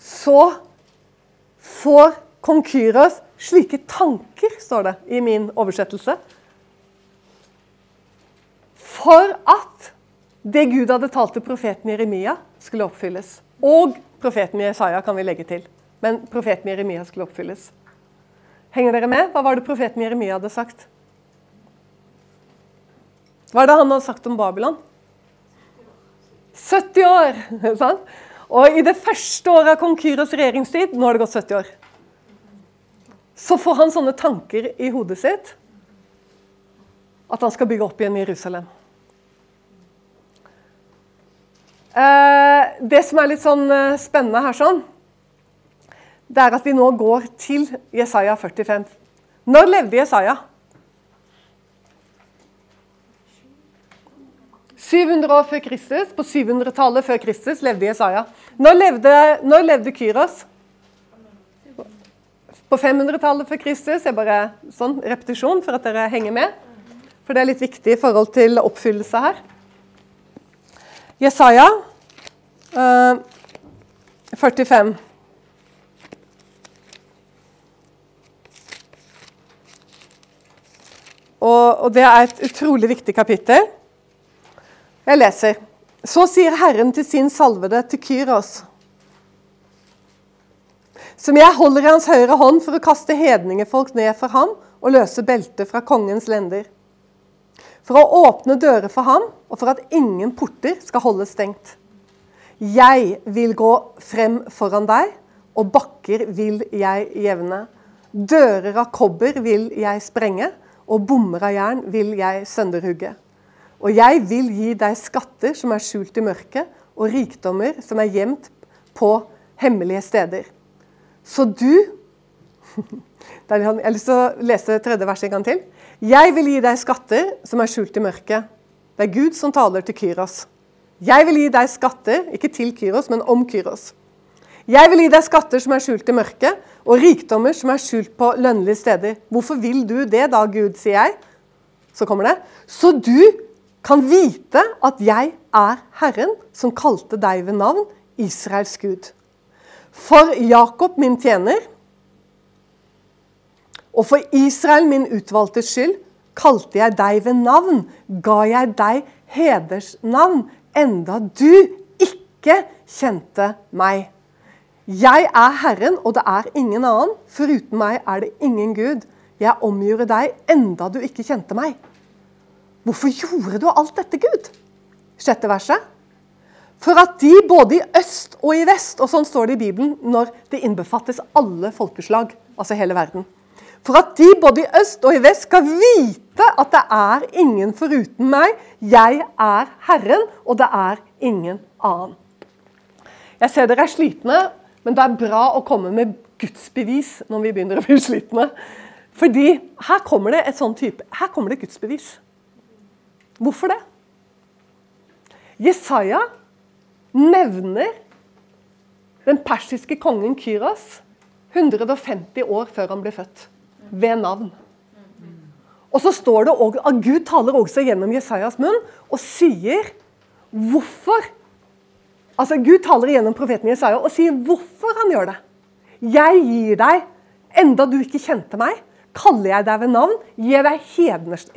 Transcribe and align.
Så 0.00 0.54
får 1.60 2.16
kong 2.40 2.62
Kyros 2.64 3.20
slike 3.36 3.82
tanker, 3.84 4.56
står 4.60 4.88
det 4.88 4.94
i 5.18 5.20
min 5.20 5.50
oversettelse 5.52 6.16
for 8.98 9.34
at 9.48 9.92
det 10.42 10.64
Gud 10.72 10.90
hadde 10.90 11.10
talt 11.12 11.36
til 11.36 11.44
profeten 11.44 11.92
Jeremia, 11.92 12.34
skulle 12.58 12.88
oppfylles. 12.88 13.38
Og 13.62 13.94
profeten 14.22 14.62
Jesaja 14.62 15.02
kan 15.06 15.16
vi 15.18 15.26
legge 15.26 15.46
til. 15.46 15.66
Men 16.02 16.22
profeten 16.30 16.70
Jeremia 16.72 17.04
skulle 17.06 17.28
oppfylles. 17.28 17.68
Henger 18.78 18.94
dere 18.94 19.10
med? 19.10 19.32
Hva 19.34 19.42
var 19.42 19.58
det 19.58 19.66
profeten 19.66 20.04
Jeremia 20.04 20.36
hadde 20.36 20.52
sagt? 20.54 20.84
Hva 23.50 23.64
er 23.64 23.70
det 23.70 23.74
han 23.80 23.90
hadde 23.90 24.04
sagt 24.04 24.26
om 24.30 24.36
Babylon? 24.38 24.76
70 26.54 27.08
år! 27.08 27.40
sant? 27.80 28.04
Og 28.48 28.78
i 28.78 28.84
det 28.86 28.94
første 29.02 29.50
året 29.50 29.72
av 29.74 29.80
kong 29.80 29.96
Kyros 29.98 30.30
regjeringstid 30.32 30.94
Nå 30.94 31.08
har 31.08 31.16
det 31.16 31.24
gått 31.24 31.34
70 31.34 31.58
år. 31.58 31.72
Så 33.38 33.58
får 33.58 33.80
han 33.80 33.90
sånne 33.94 34.14
tanker 34.18 34.70
i 34.78 34.92
hodet 34.94 35.18
sitt 35.24 35.56
at 37.28 37.42
han 37.42 37.52
skal 37.52 37.68
bygge 37.68 37.84
opp 37.84 37.98
igjen 38.00 38.16
Jerusalem. 38.22 38.70
Eh, 41.98 42.78
det 42.78 43.02
som 43.10 43.18
er 43.20 43.32
litt 43.34 43.42
sånn 43.42 43.66
eh, 43.74 43.98
spennende 44.00 44.40
her, 44.46 44.56
sånn, 44.56 44.80
det 46.28 46.44
er 46.44 46.54
at 46.58 46.64
vi 46.64 46.76
nå 46.76 46.90
går 47.00 47.26
til 47.40 47.64
Jesaja 47.94 48.34
45. 48.36 48.84
Når 49.48 49.70
levde 49.72 49.96
Jesaja? 49.96 50.36
700 54.88 55.34
år 55.34 55.42
før 55.48 55.58
Kristus, 55.64 56.12
På 56.16 56.22
700-tallet 56.22 57.04
før 57.04 57.16
Kristus 57.16 57.62
levde 57.62 57.86
Jesaja. 57.86 58.24
Når 58.56 58.72
levde, 58.72 59.14
når 59.42 59.62
levde 59.62 59.92
Kyros? 59.92 60.46
På 62.68 62.76
500-tallet 62.76 63.48
før 63.48 63.56
Kristus. 63.56 64.04
Jeg 64.04 64.14
bare 64.16 64.52
sånn 64.72 65.00
repetisjon 65.00 65.64
for 65.64 65.76
at 65.76 65.84
dere 65.84 66.08
henger 66.12 66.32
med. 66.32 66.52
For 67.24 67.36
det 67.36 67.42
er 67.42 67.50
litt 67.50 67.64
viktig 67.64 67.96
i 67.96 68.00
forhold 68.00 68.32
til 68.36 68.60
oppfyllelse 68.60 69.24
her. 69.24 69.40
Jesaja 71.20 71.66
uh, 72.76 72.80
eh, 72.80 74.36
45. 74.36 75.07
Og, 81.38 81.84
og 81.86 81.92
det 81.94 82.02
er 82.02 82.24
et 82.26 82.40
utrolig 82.48 82.90
viktig 82.90 83.14
kapittel. 83.14 83.68
Jeg 85.06 85.20
leser. 85.20 85.60
Så 86.04 86.26
sier 86.30 86.54
Herren 86.58 86.90
til 86.94 87.06
sin 87.06 87.30
salvede, 87.30 87.82
til 87.90 88.00
Kyros, 88.02 88.62
som 91.18 91.36
jeg 91.36 91.56
holder 91.56 91.82
i 91.82 91.88
hans 91.90 92.06
høyre 92.06 92.36
hånd 92.38 92.60
for 92.62 92.78
å 92.78 92.82
kaste 92.82 93.16
hedningefolk 93.18 93.90
ned 93.98 94.12
for 94.18 94.30
ham 94.30 94.52
og 94.78 94.92
løse 94.94 95.24
beltet 95.26 95.66
fra 95.66 95.82
kongens 95.82 96.28
lender. 96.30 96.68
for 97.88 97.96
å 97.96 98.24
åpne 98.28 98.58
dører 98.60 98.90
for 98.92 99.08
ham, 99.08 99.22
og 99.48 99.56
for 99.56 99.72
at 99.72 99.78
ingen 99.96 100.34
porter 100.36 100.74
skal 100.84 101.00
holdes 101.00 101.30
stengt. 101.32 101.78
Jeg 102.60 103.16
vil 103.24 103.54
gå 103.56 103.70
frem 104.04 104.42
foran 104.52 104.84
deg, 104.84 105.14
og 105.56 105.70
bakker 105.72 106.26
vil 106.28 106.60
jeg 106.68 107.06
jevne. 107.16 107.62
Dører 108.12 108.76
av 108.76 108.90
kobber 108.92 109.40
vil 109.40 109.70
jeg 109.72 110.04
sprenge, 110.04 110.50
og 110.88 111.04
bommer 111.08 111.44
av 111.44 111.54
jern 111.54 111.82
vil 111.92 112.14
jeg 112.18 112.46
sønderhugge. 112.48 113.12
Og 113.78 113.94
jeg 113.94 114.22
vil 114.26 114.48
gi 114.50 114.74
deg 114.78 114.96
skatter 114.98 115.54
som 115.56 115.72
er 115.74 115.82
skjult 115.84 116.16
i 116.18 116.24
mørket, 116.24 116.70
og 116.98 117.12
rikdommer 117.12 117.76
som 117.84 118.00
er 118.02 118.10
gjemt 118.10 118.48
på 118.98 119.12
hemmelige 119.62 120.02
steder. 120.02 120.48
Så 121.22 121.46
du 121.46 121.70
Jeg 123.48 123.64
har 123.64 123.92
lyst 123.92 124.06
til 124.08 124.14
å 124.14 124.44
lese 124.44 124.76
tredje 124.84 125.06
vers 125.08 125.22
en 125.24 125.32
gang 125.32 125.44
til. 125.44 125.60
Jeg 126.04 126.32
vil 126.36 126.50
gi 126.52 126.58
deg 126.64 126.76
skatter 126.80 127.30
som 127.48 127.60
er 127.62 127.70
skjult 127.70 127.96
i 127.96 128.02
mørket. 128.04 128.48
Det 128.96 129.06
er 129.06 129.14
Gud 129.14 129.36
som 129.36 129.52
taler 129.54 129.84
til 129.84 129.96
Kyros. 129.96 130.42
Jeg 131.04 131.26
vil 131.26 131.40
gi 131.42 131.48
deg 131.54 131.70
skatter, 131.70 132.26
ikke 132.34 132.50
til 132.54 132.72
Kyros, 132.76 133.08
men 133.10 133.24
om 133.24 133.44
Kyros. 133.48 133.92
Jeg 134.68 134.90
vil 134.92 135.00
gi 135.00 135.08
deg 135.12 135.24
skatter 135.24 135.62
som 135.64 135.72
er 135.72 135.80
skjult 135.80 136.10
i 136.12 136.14
mørket, 136.16 136.58
og 136.84 137.00
rikdommer 137.00 137.54
som 137.56 137.70
er 137.72 137.80
skjult 137.80 138.10
på 138.20 138.34
lønnlige 138.36 138.76
steder. 138.82 139.14
Hvorfor 139.32 139.56
vil 139.60 139.80
du 139.88 140.02
det 140.04 140.26
da, 140.32 140.42
Gud, 140.44 140.74
sier 140.76 140.98
jeg. 140.98 141.14
Så 141.96 142.04
kommer 142.08 142.28
det. 142.28 142.34
Så 142.68 142.92
du 142.92 143.16
kan 143.84 144.02
vite 144.04 144.60
at 144.84 145.00
jeg 145.00 145.32
er 145.56 145.80
Herren 146.00 146.34
som 146.52 146.74
kalte 146.76 147.16
deg 147.20 147.46
ved 147.46 147.56
navn, 147.56 147.86
Israels 148.20 148.76
Gud. 148.80 149.08
For 149.88 150.34
Jakob, 150.36 150.98
min 151.00 151.16
tjener, 151.20 151.64
og 153.96 154.06
for 154.06 154.36
Israel, 154.36 154.84
min 154.86 155.08
utvalgte 155.16 155.64
skyld, 155.64 155.96
kalte 156.38 156.78
jeg 156.78 156.94
deg 156.98 157.24
ved 157.24 157.40
navn, 157.40 157.80
ga 158.22 158.42
jeg 158.46 158.76
deg 158.78 159.00
hedersnavn, 159.32 160.44
enda 160.76 161.18
du 161.24 161.50
ikke 162.04 162.60
kjente 162.84 163.54
meg. 163.72 164.12
Jeg 164.88 165.26
er 165.36 165.56
Herren, 165.60 165.98
og 166.00 166.14
det 166.16 166.22
er 166.24 166.46
ingen 166.56 166.80
annen. 166.80 167.10
Foruten 167.28 167.76
meg 167.76 167.98
er 168.08 168.22
det 168.24 168.30
ingen 168.40 168.72
Gud. 168.72 169.02
Jeg 169.36 169.60
omgjorde 169.60 170.06
deg 170.08 170.38
enda 170.48 170.86
du 170.88 170.96
ikke 171.04 171.26
kjente 171.26 171.52
meg. 171.56 171.74
Hvorfor 172.88 173.12
gjorde 173.12 173.60
du 173.60 173.66
alt 173.68 173.92
dette, 173.98 174.16
Gud? 174.22 174.48
Sjette 175.20 175.50
verset. 175.50 175.82
For 176.80 176.96
at 176.96 177.18
de 177.20 177.34
både 177.44 177.76
i 177.76 177.82
øst 178.00 178.38
og 178.40 178.54
i 178.56 178.62
vest, 178.64 179.02
og 179.04 179.10
sånn 179.12 179.26
står 179.28 179.50
det 179.50 179.58
i 179.58 179.64
Bibelen 179.66 179.96
når 180.00 180.30
det 180.54 180.62
innbefattes 180.64 181.20
alle 181.36 181.68
folkeslag, 181.74 182.32
altså 182.56 182.78
hele 182.78 182.96
verden. 182.96 183.26
For 183.84 183.98
at 183.98 184.14
de 184.16 184.28
både 184.40 184.62
i 184.62 184.70
øst 184.80 185.04
og 185.04 185.18
i 185.18 185.20
vest 185.20 185.44
skal 185.50 185.66
vite 185.68 186.46
at 186.48 186.70
det 186.72 186.82
er 186.96 187.26
ingen 187.44 187.74
foruten 187.76 188.30
meg. 188.32 188.56
Jeg 188.80 189.20
er 189.20 189.68
Herren, 189.90 190.24
og 190.48 190.62
det 190.62 190.70
er 190.80 191.02
ingen 191.20 191.60
annen. 191.84 192.16
Jeg 193.38 193.52
ser 193.52 193.68
dere 193.70 193.84
er 193.84 193.92
slitne, 193.92 194.38
men 194.88 194.96
det 194.96 195.04
er 195.04 195.16
bra 195.20 195.42
å 195.52 195.60
komme 195.68 195.90
med 195.92 196.14
gudsbevis 196.40 197.18
når 197.28 197.42
vi 197.44 197.50
begynner 197.52 197.76
å 197.76 197.84
bli 197.84 197.98
slitne. 198.00 198.46
Fordi 199.18 199.58
her 199.84 200.00
kommer 200.06 200.32
det 200.32 200.46
et 200.48 200.56
sånn 200.56 200.72
type, 200.78 201.04
her 201.12 201.28
kommer 201.34 201.52
det 201.52 201.58
gudsbevis. 201.60 202.14
Hvorfor 203.36 203.74
det? 203.74 203.76
Jesaja 205.60 206.22
nevner 207.12 207.92
den 209.28 209.42
persiske 209.44 209.98
kongen 210.00 210.38
Kyros 210.40 211.02
150 211.52 212.48
år 212.48 212.72
før 212.72 212.94
han 212.94 213.04
ble 213.04 213.12
født, 213.12 213.44
ved 213.92 214.24
navn. 214.24 214.48
Og 215.92 216.00
så 216.00 216.14
står 216.16 216.48
det 216.48 216.54
også, 216.56 216.84
at 216.88 217.04
Gud 217.04 217.26
taler 217.28 217.60
også 217.60 217.84
gjennom 217.84 218.16
Jesajas 218.16 218.56
munn 218.60 218.80
og 219.08 219.20
sier 219.20 219.92
hvorfor 220.48 221.28
Altså, 222.38 222.58
Gud 222.62 222.84
taler 222.84 223.10
igjennom 223.12 223.34
profeten 223.36 223.70
Jesaja 223.70 223.98
og 223.98 224.12
sier 224.14 224.34
hvorfor 224.46 224.94
han 225.00 225.10
gjør 225.10 225.32
det. 225.32 225.36
Jeg 226.14 226.42
gir 226.46 226.78
deg, 226.78 227.06
enda 227.58 227.86
du 227.90 227.96
ikke 227.98 228.20
kjente 228.22 228.60
meg, 228.60 228.78
kaller 229.18 229.50
jeg 229.56 229.66
deg 229.66 229.80
ved 229.82 229.90
navn, 229.90 230.16
gir 230.38 230.66
deg 230.66 230.84
heders, 230.94 231.48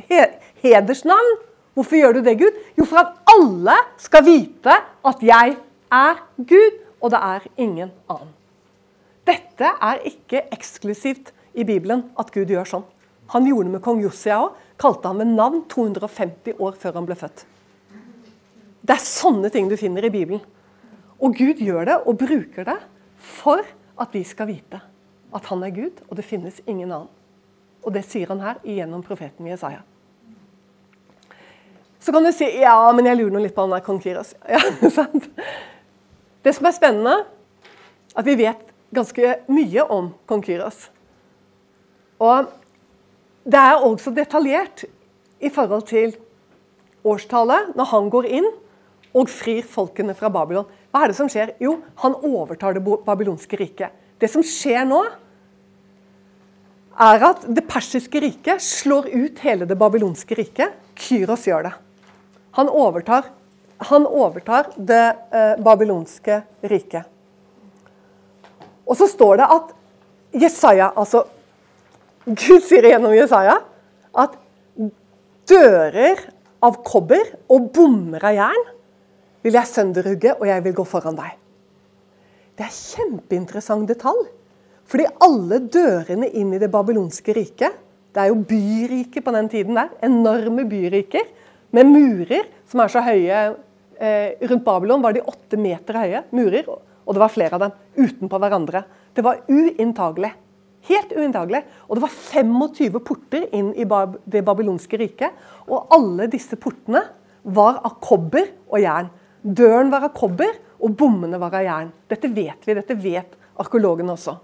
hedersnavn. 0.64 1.36
Hvorfor 1.78 1.96
gjør 1.96 2.18
du 2.18 2.24
det, 2.26 2.34
Gud? 2.40 2.56
Jo, 2.76 2.84
for 2.84 3.00
at 3.00 3.14
alle 3.32 3.76
skal 4.02 4.26
vite 4.26 4.74
at 5.08 5.22
jeg 5.24 5.54
er 5.94 6.24
Gud, 6.36 6.80
og 7.00 7.14
det 7.14 7.20
er 7.30 7.46
ingen 7.56 7.92
annen. 8.10 8.34
Dette 9.26 9.70
er 9.78 10.02
ikke 10.08 10.42
eksklusivt 10.52 11.30
i 11.54 11.64
Bibelen 11.64 12.08
at 12.18 12.32
Gud 12.34 12.50
gjør 12.50 12.66
sånn. 12.66 12.84
Han 13.32 13.46
gjorde 13.46 13.68
det 13.68 13.74
med 13.76 13.84
kong 13.84 14.02
Jossia 14.02 14.40
òg. 14.42 14.56
Kalte 14.82 15.08
han 15.08 15.20
ved 15.22 15.30
navn 15.30 15.62
250 15.70 16.58
år 16.58 16.74
før 16.80 16.98
han 16.98 17.06
ble 17.06 17.16
født. 17.16 17.44
Det 18.82 18.96
er 18.96 19.04
sånne 19.04 19.48
ting 19.54 19.70
du 19.70 19.76
finner 19.78 20.04
i 20.04 20.10
Bibelen. 20.10 20.42
Og 21.22 21.36
Gud 21.38 21.62
gjør 21.62 21.86
det 21.86 21.98
og 22.02 22.18
bruker 22.18 22.66
det 22.66 22.78
for 23.22 23.62
at 24.00 24.14
vi 24.14 24.24
skal 24.26 24.50
vite 24.50 24.80
at 25.32 25.46
han 25.48 25.62
er 25.64 25.72
Gud, 25.72 26.02
og 26.10 26.18
det 26.18 26.26
finnes 26.28 26.60
ingen 26.66 26.90
annen. 26.90 27.08
Og 27.82 27.94
det 27.94 28.04
sier 28.06 28.28
han 28.30 28.42
her 28.42 28.60
gjennom 28.66 29.02
profeten 29.06 29.46
Jesaja. 29.48 29.80
Så 32.02 32.12
kan 32.12 32.24
du 32.26 32.32
si 32.34 32.48
ja, 32.60 32.74
men 32.94 33.06
jeg 33.06 33.18
lurer 33.20 33.44
litt 33.44 33.54
på 33.54 33.64
han 33.64 33.74
der 33.74 33.84
kong 33.86 34.00
Kiros. 34.02 34.34
Ja, 34.50 34.60
sant? 34.90 35.30
Det 36.42 36.54
som 36.56 36.66
er 36.66 36.74
spennende, 36.74 37.14
at 38.18 38.26
vi 38.26 38.34
vet 38.40 38.66
ganske 38.94 39.36
mye 39.48 39.86
om 39.86 40.10
kong 40.28 40.42
Kyros. 40.44 40.88
Og 42.22 42.50
det 43.46 43.58
er 43.58 43.86
også 43.86 44.12
detaljert 44.14 44.84
i 45.42 45.50
forhold 45.50 45.86
til 45.90 46.16
årstallet, 47.06 47.72
når 47.78 47.90
han 47.94 48.10
går 48.10 48.28
inn 48.30 48.50
og 49.14 49.30
frir 49.30 49.66
folkene 49.66 50.14
fra 50.18 50.30
Babylon. 50.32 50.68
Hva 50.92 51.06
er 51.06 51.12
det 51.12 51.16
som 51.16 51.28
skjer? 51.32 51.54
Jo, 51.62 51.78
han 52.02 52.14
overtar 52.20 52.76
det 52.76 52.82
babylonske 52.84 53.56
riket. 53.56 53.94
Det 54.20 54.28
som 54.30 54.44
skjer 54.44 54.84
nå, 54.86 55.00
er 57.00 57.24
at 57.24 57.46
det 57.48 57.64
persiske 57.64 58.20
riket 58.20 58.60
slår 58.60 59.08
ut 59.08 59.40
hele 59.46 59.64
det 59.68 59.78
babylonske 59.80 60.36
riket. 60.36 60.74
Kyros 61.00 61.46
gjør 61.48 61.70
det. 61.70 61.72
Han 62.58 62.68
overtar, 62.68 63.30
han 63.88 64.04
overtar 64.04 64.68
det 64.76 65.04
eh, 65.32 65.54
babylonske 65.64 66.42
riket. 66.68 67.08
Og 68.84 68.98
så 69.00 69.08
står 69.08 69.40
det 69.40 69.48
at 69.56 69.72
Jesaja, 70.42 70.90
altså 70.96 71.24
Gud 72.26 72.60
sier 72.68 72.86
gjennom 72.86 73.14
Jesaja 73.16 73.56
at 74.12 74.36
dører 75.48 76.20
av 76.62 76.76
kobber 76.86 77.32
og 77.50 77.72
bommer 77.74 78.22
av 78.28 78.36
jern 78.36 78.68
vil 79.42 79.58
jeg 79.58 79.70
sønderhugge, 79.70 80.36
og 80.38 80.46
jeg 80.48 80.64
vil 80.64 80.76
gå 80.76 80.84
foran 80.88 81.18
deg. 81.18 81.36
Det 82.58 82.66
er 82.66 82.76
kjempeinteressant 82.76 83.88
detalj. 83.90 84.28
Fordi 84.88 85.06
alle 85.24 85.60
dørene 85.72 86.28
inn 86.36 86.52
i 86.52 86.60
det 86.60 86.68
babylonske 86.72 87.32
riket 87.36 87.78
Det 88.12 88.20
er 88.20 88.28
jo 88.28 88.42
byriker 88.44 89.22
på 89.24 89.32
den 89.32 89.46
tiden 89.48 89.78
der. 89.78 89.88
Enorme 90.04 90.66
byriker 90.68 91.30
med 91.72 91.88
murer 91.88 92.50
som 92.68 92.82
er 92.84 92.90
så 92.92 93.00
høye. 93.00 93.38
Eh, 93.96 94.34
rundt 94.50 94.64
Babylon 94.66 95.00
var 95.00 95.14
de 95.16 95.22
åtte 95.24 95.56
meter 95.56 95.96
høye 95.96 96.20
murer, 96.36 96.68
og 96.68 97.14
det 97.14 97.22
var 97.22 97.32
flere 97.32 97.56
av 97.56 97.62
dem 97.64 97.72
utenpå 97.96 98.40
hverandre. 98.42 98.84
Det 99.16 99.24
var 99.24 99.40
uinntagelig. 99.48 100.32
Helt 100.90 101.14
uinntagelig. 101.16 101.62
Og 101.88 101.96
det 101.96 102.04
var 102.04 102.12
25 102.12 103.00
porter 103.00 103.48
inn 103.56 103.72
i 103.72 103.86
det 104.28 104.44
babylonske 104.44 105.00
riket. 105.00 105.32
Og 105.70 105.88
alle 105.94 106.28
disse 106.28 106.58
portene 106.60 107.04
var 107.42 107.80
av 107.80 107.96
kobber 108.02 108.50
og 108.68 108.82
jern. 108.82 109.08
Døren 109.42 109.90
var 109.90 110.06
av 110.06 110.14
kobber, 110.14 110.54
og 110.82 110.94
bommene 110.98 111.38
var 111.38 111.54
av 111.58 111.64
jern. 111.66 111.92
Dette 112.10 112.30
vet 112.30 112.66
vi, 112.66 112.74
dette 112.78 112.94
vet 112.98 113.34
arkeologene 113.62 114.14
også. 114.14 114.36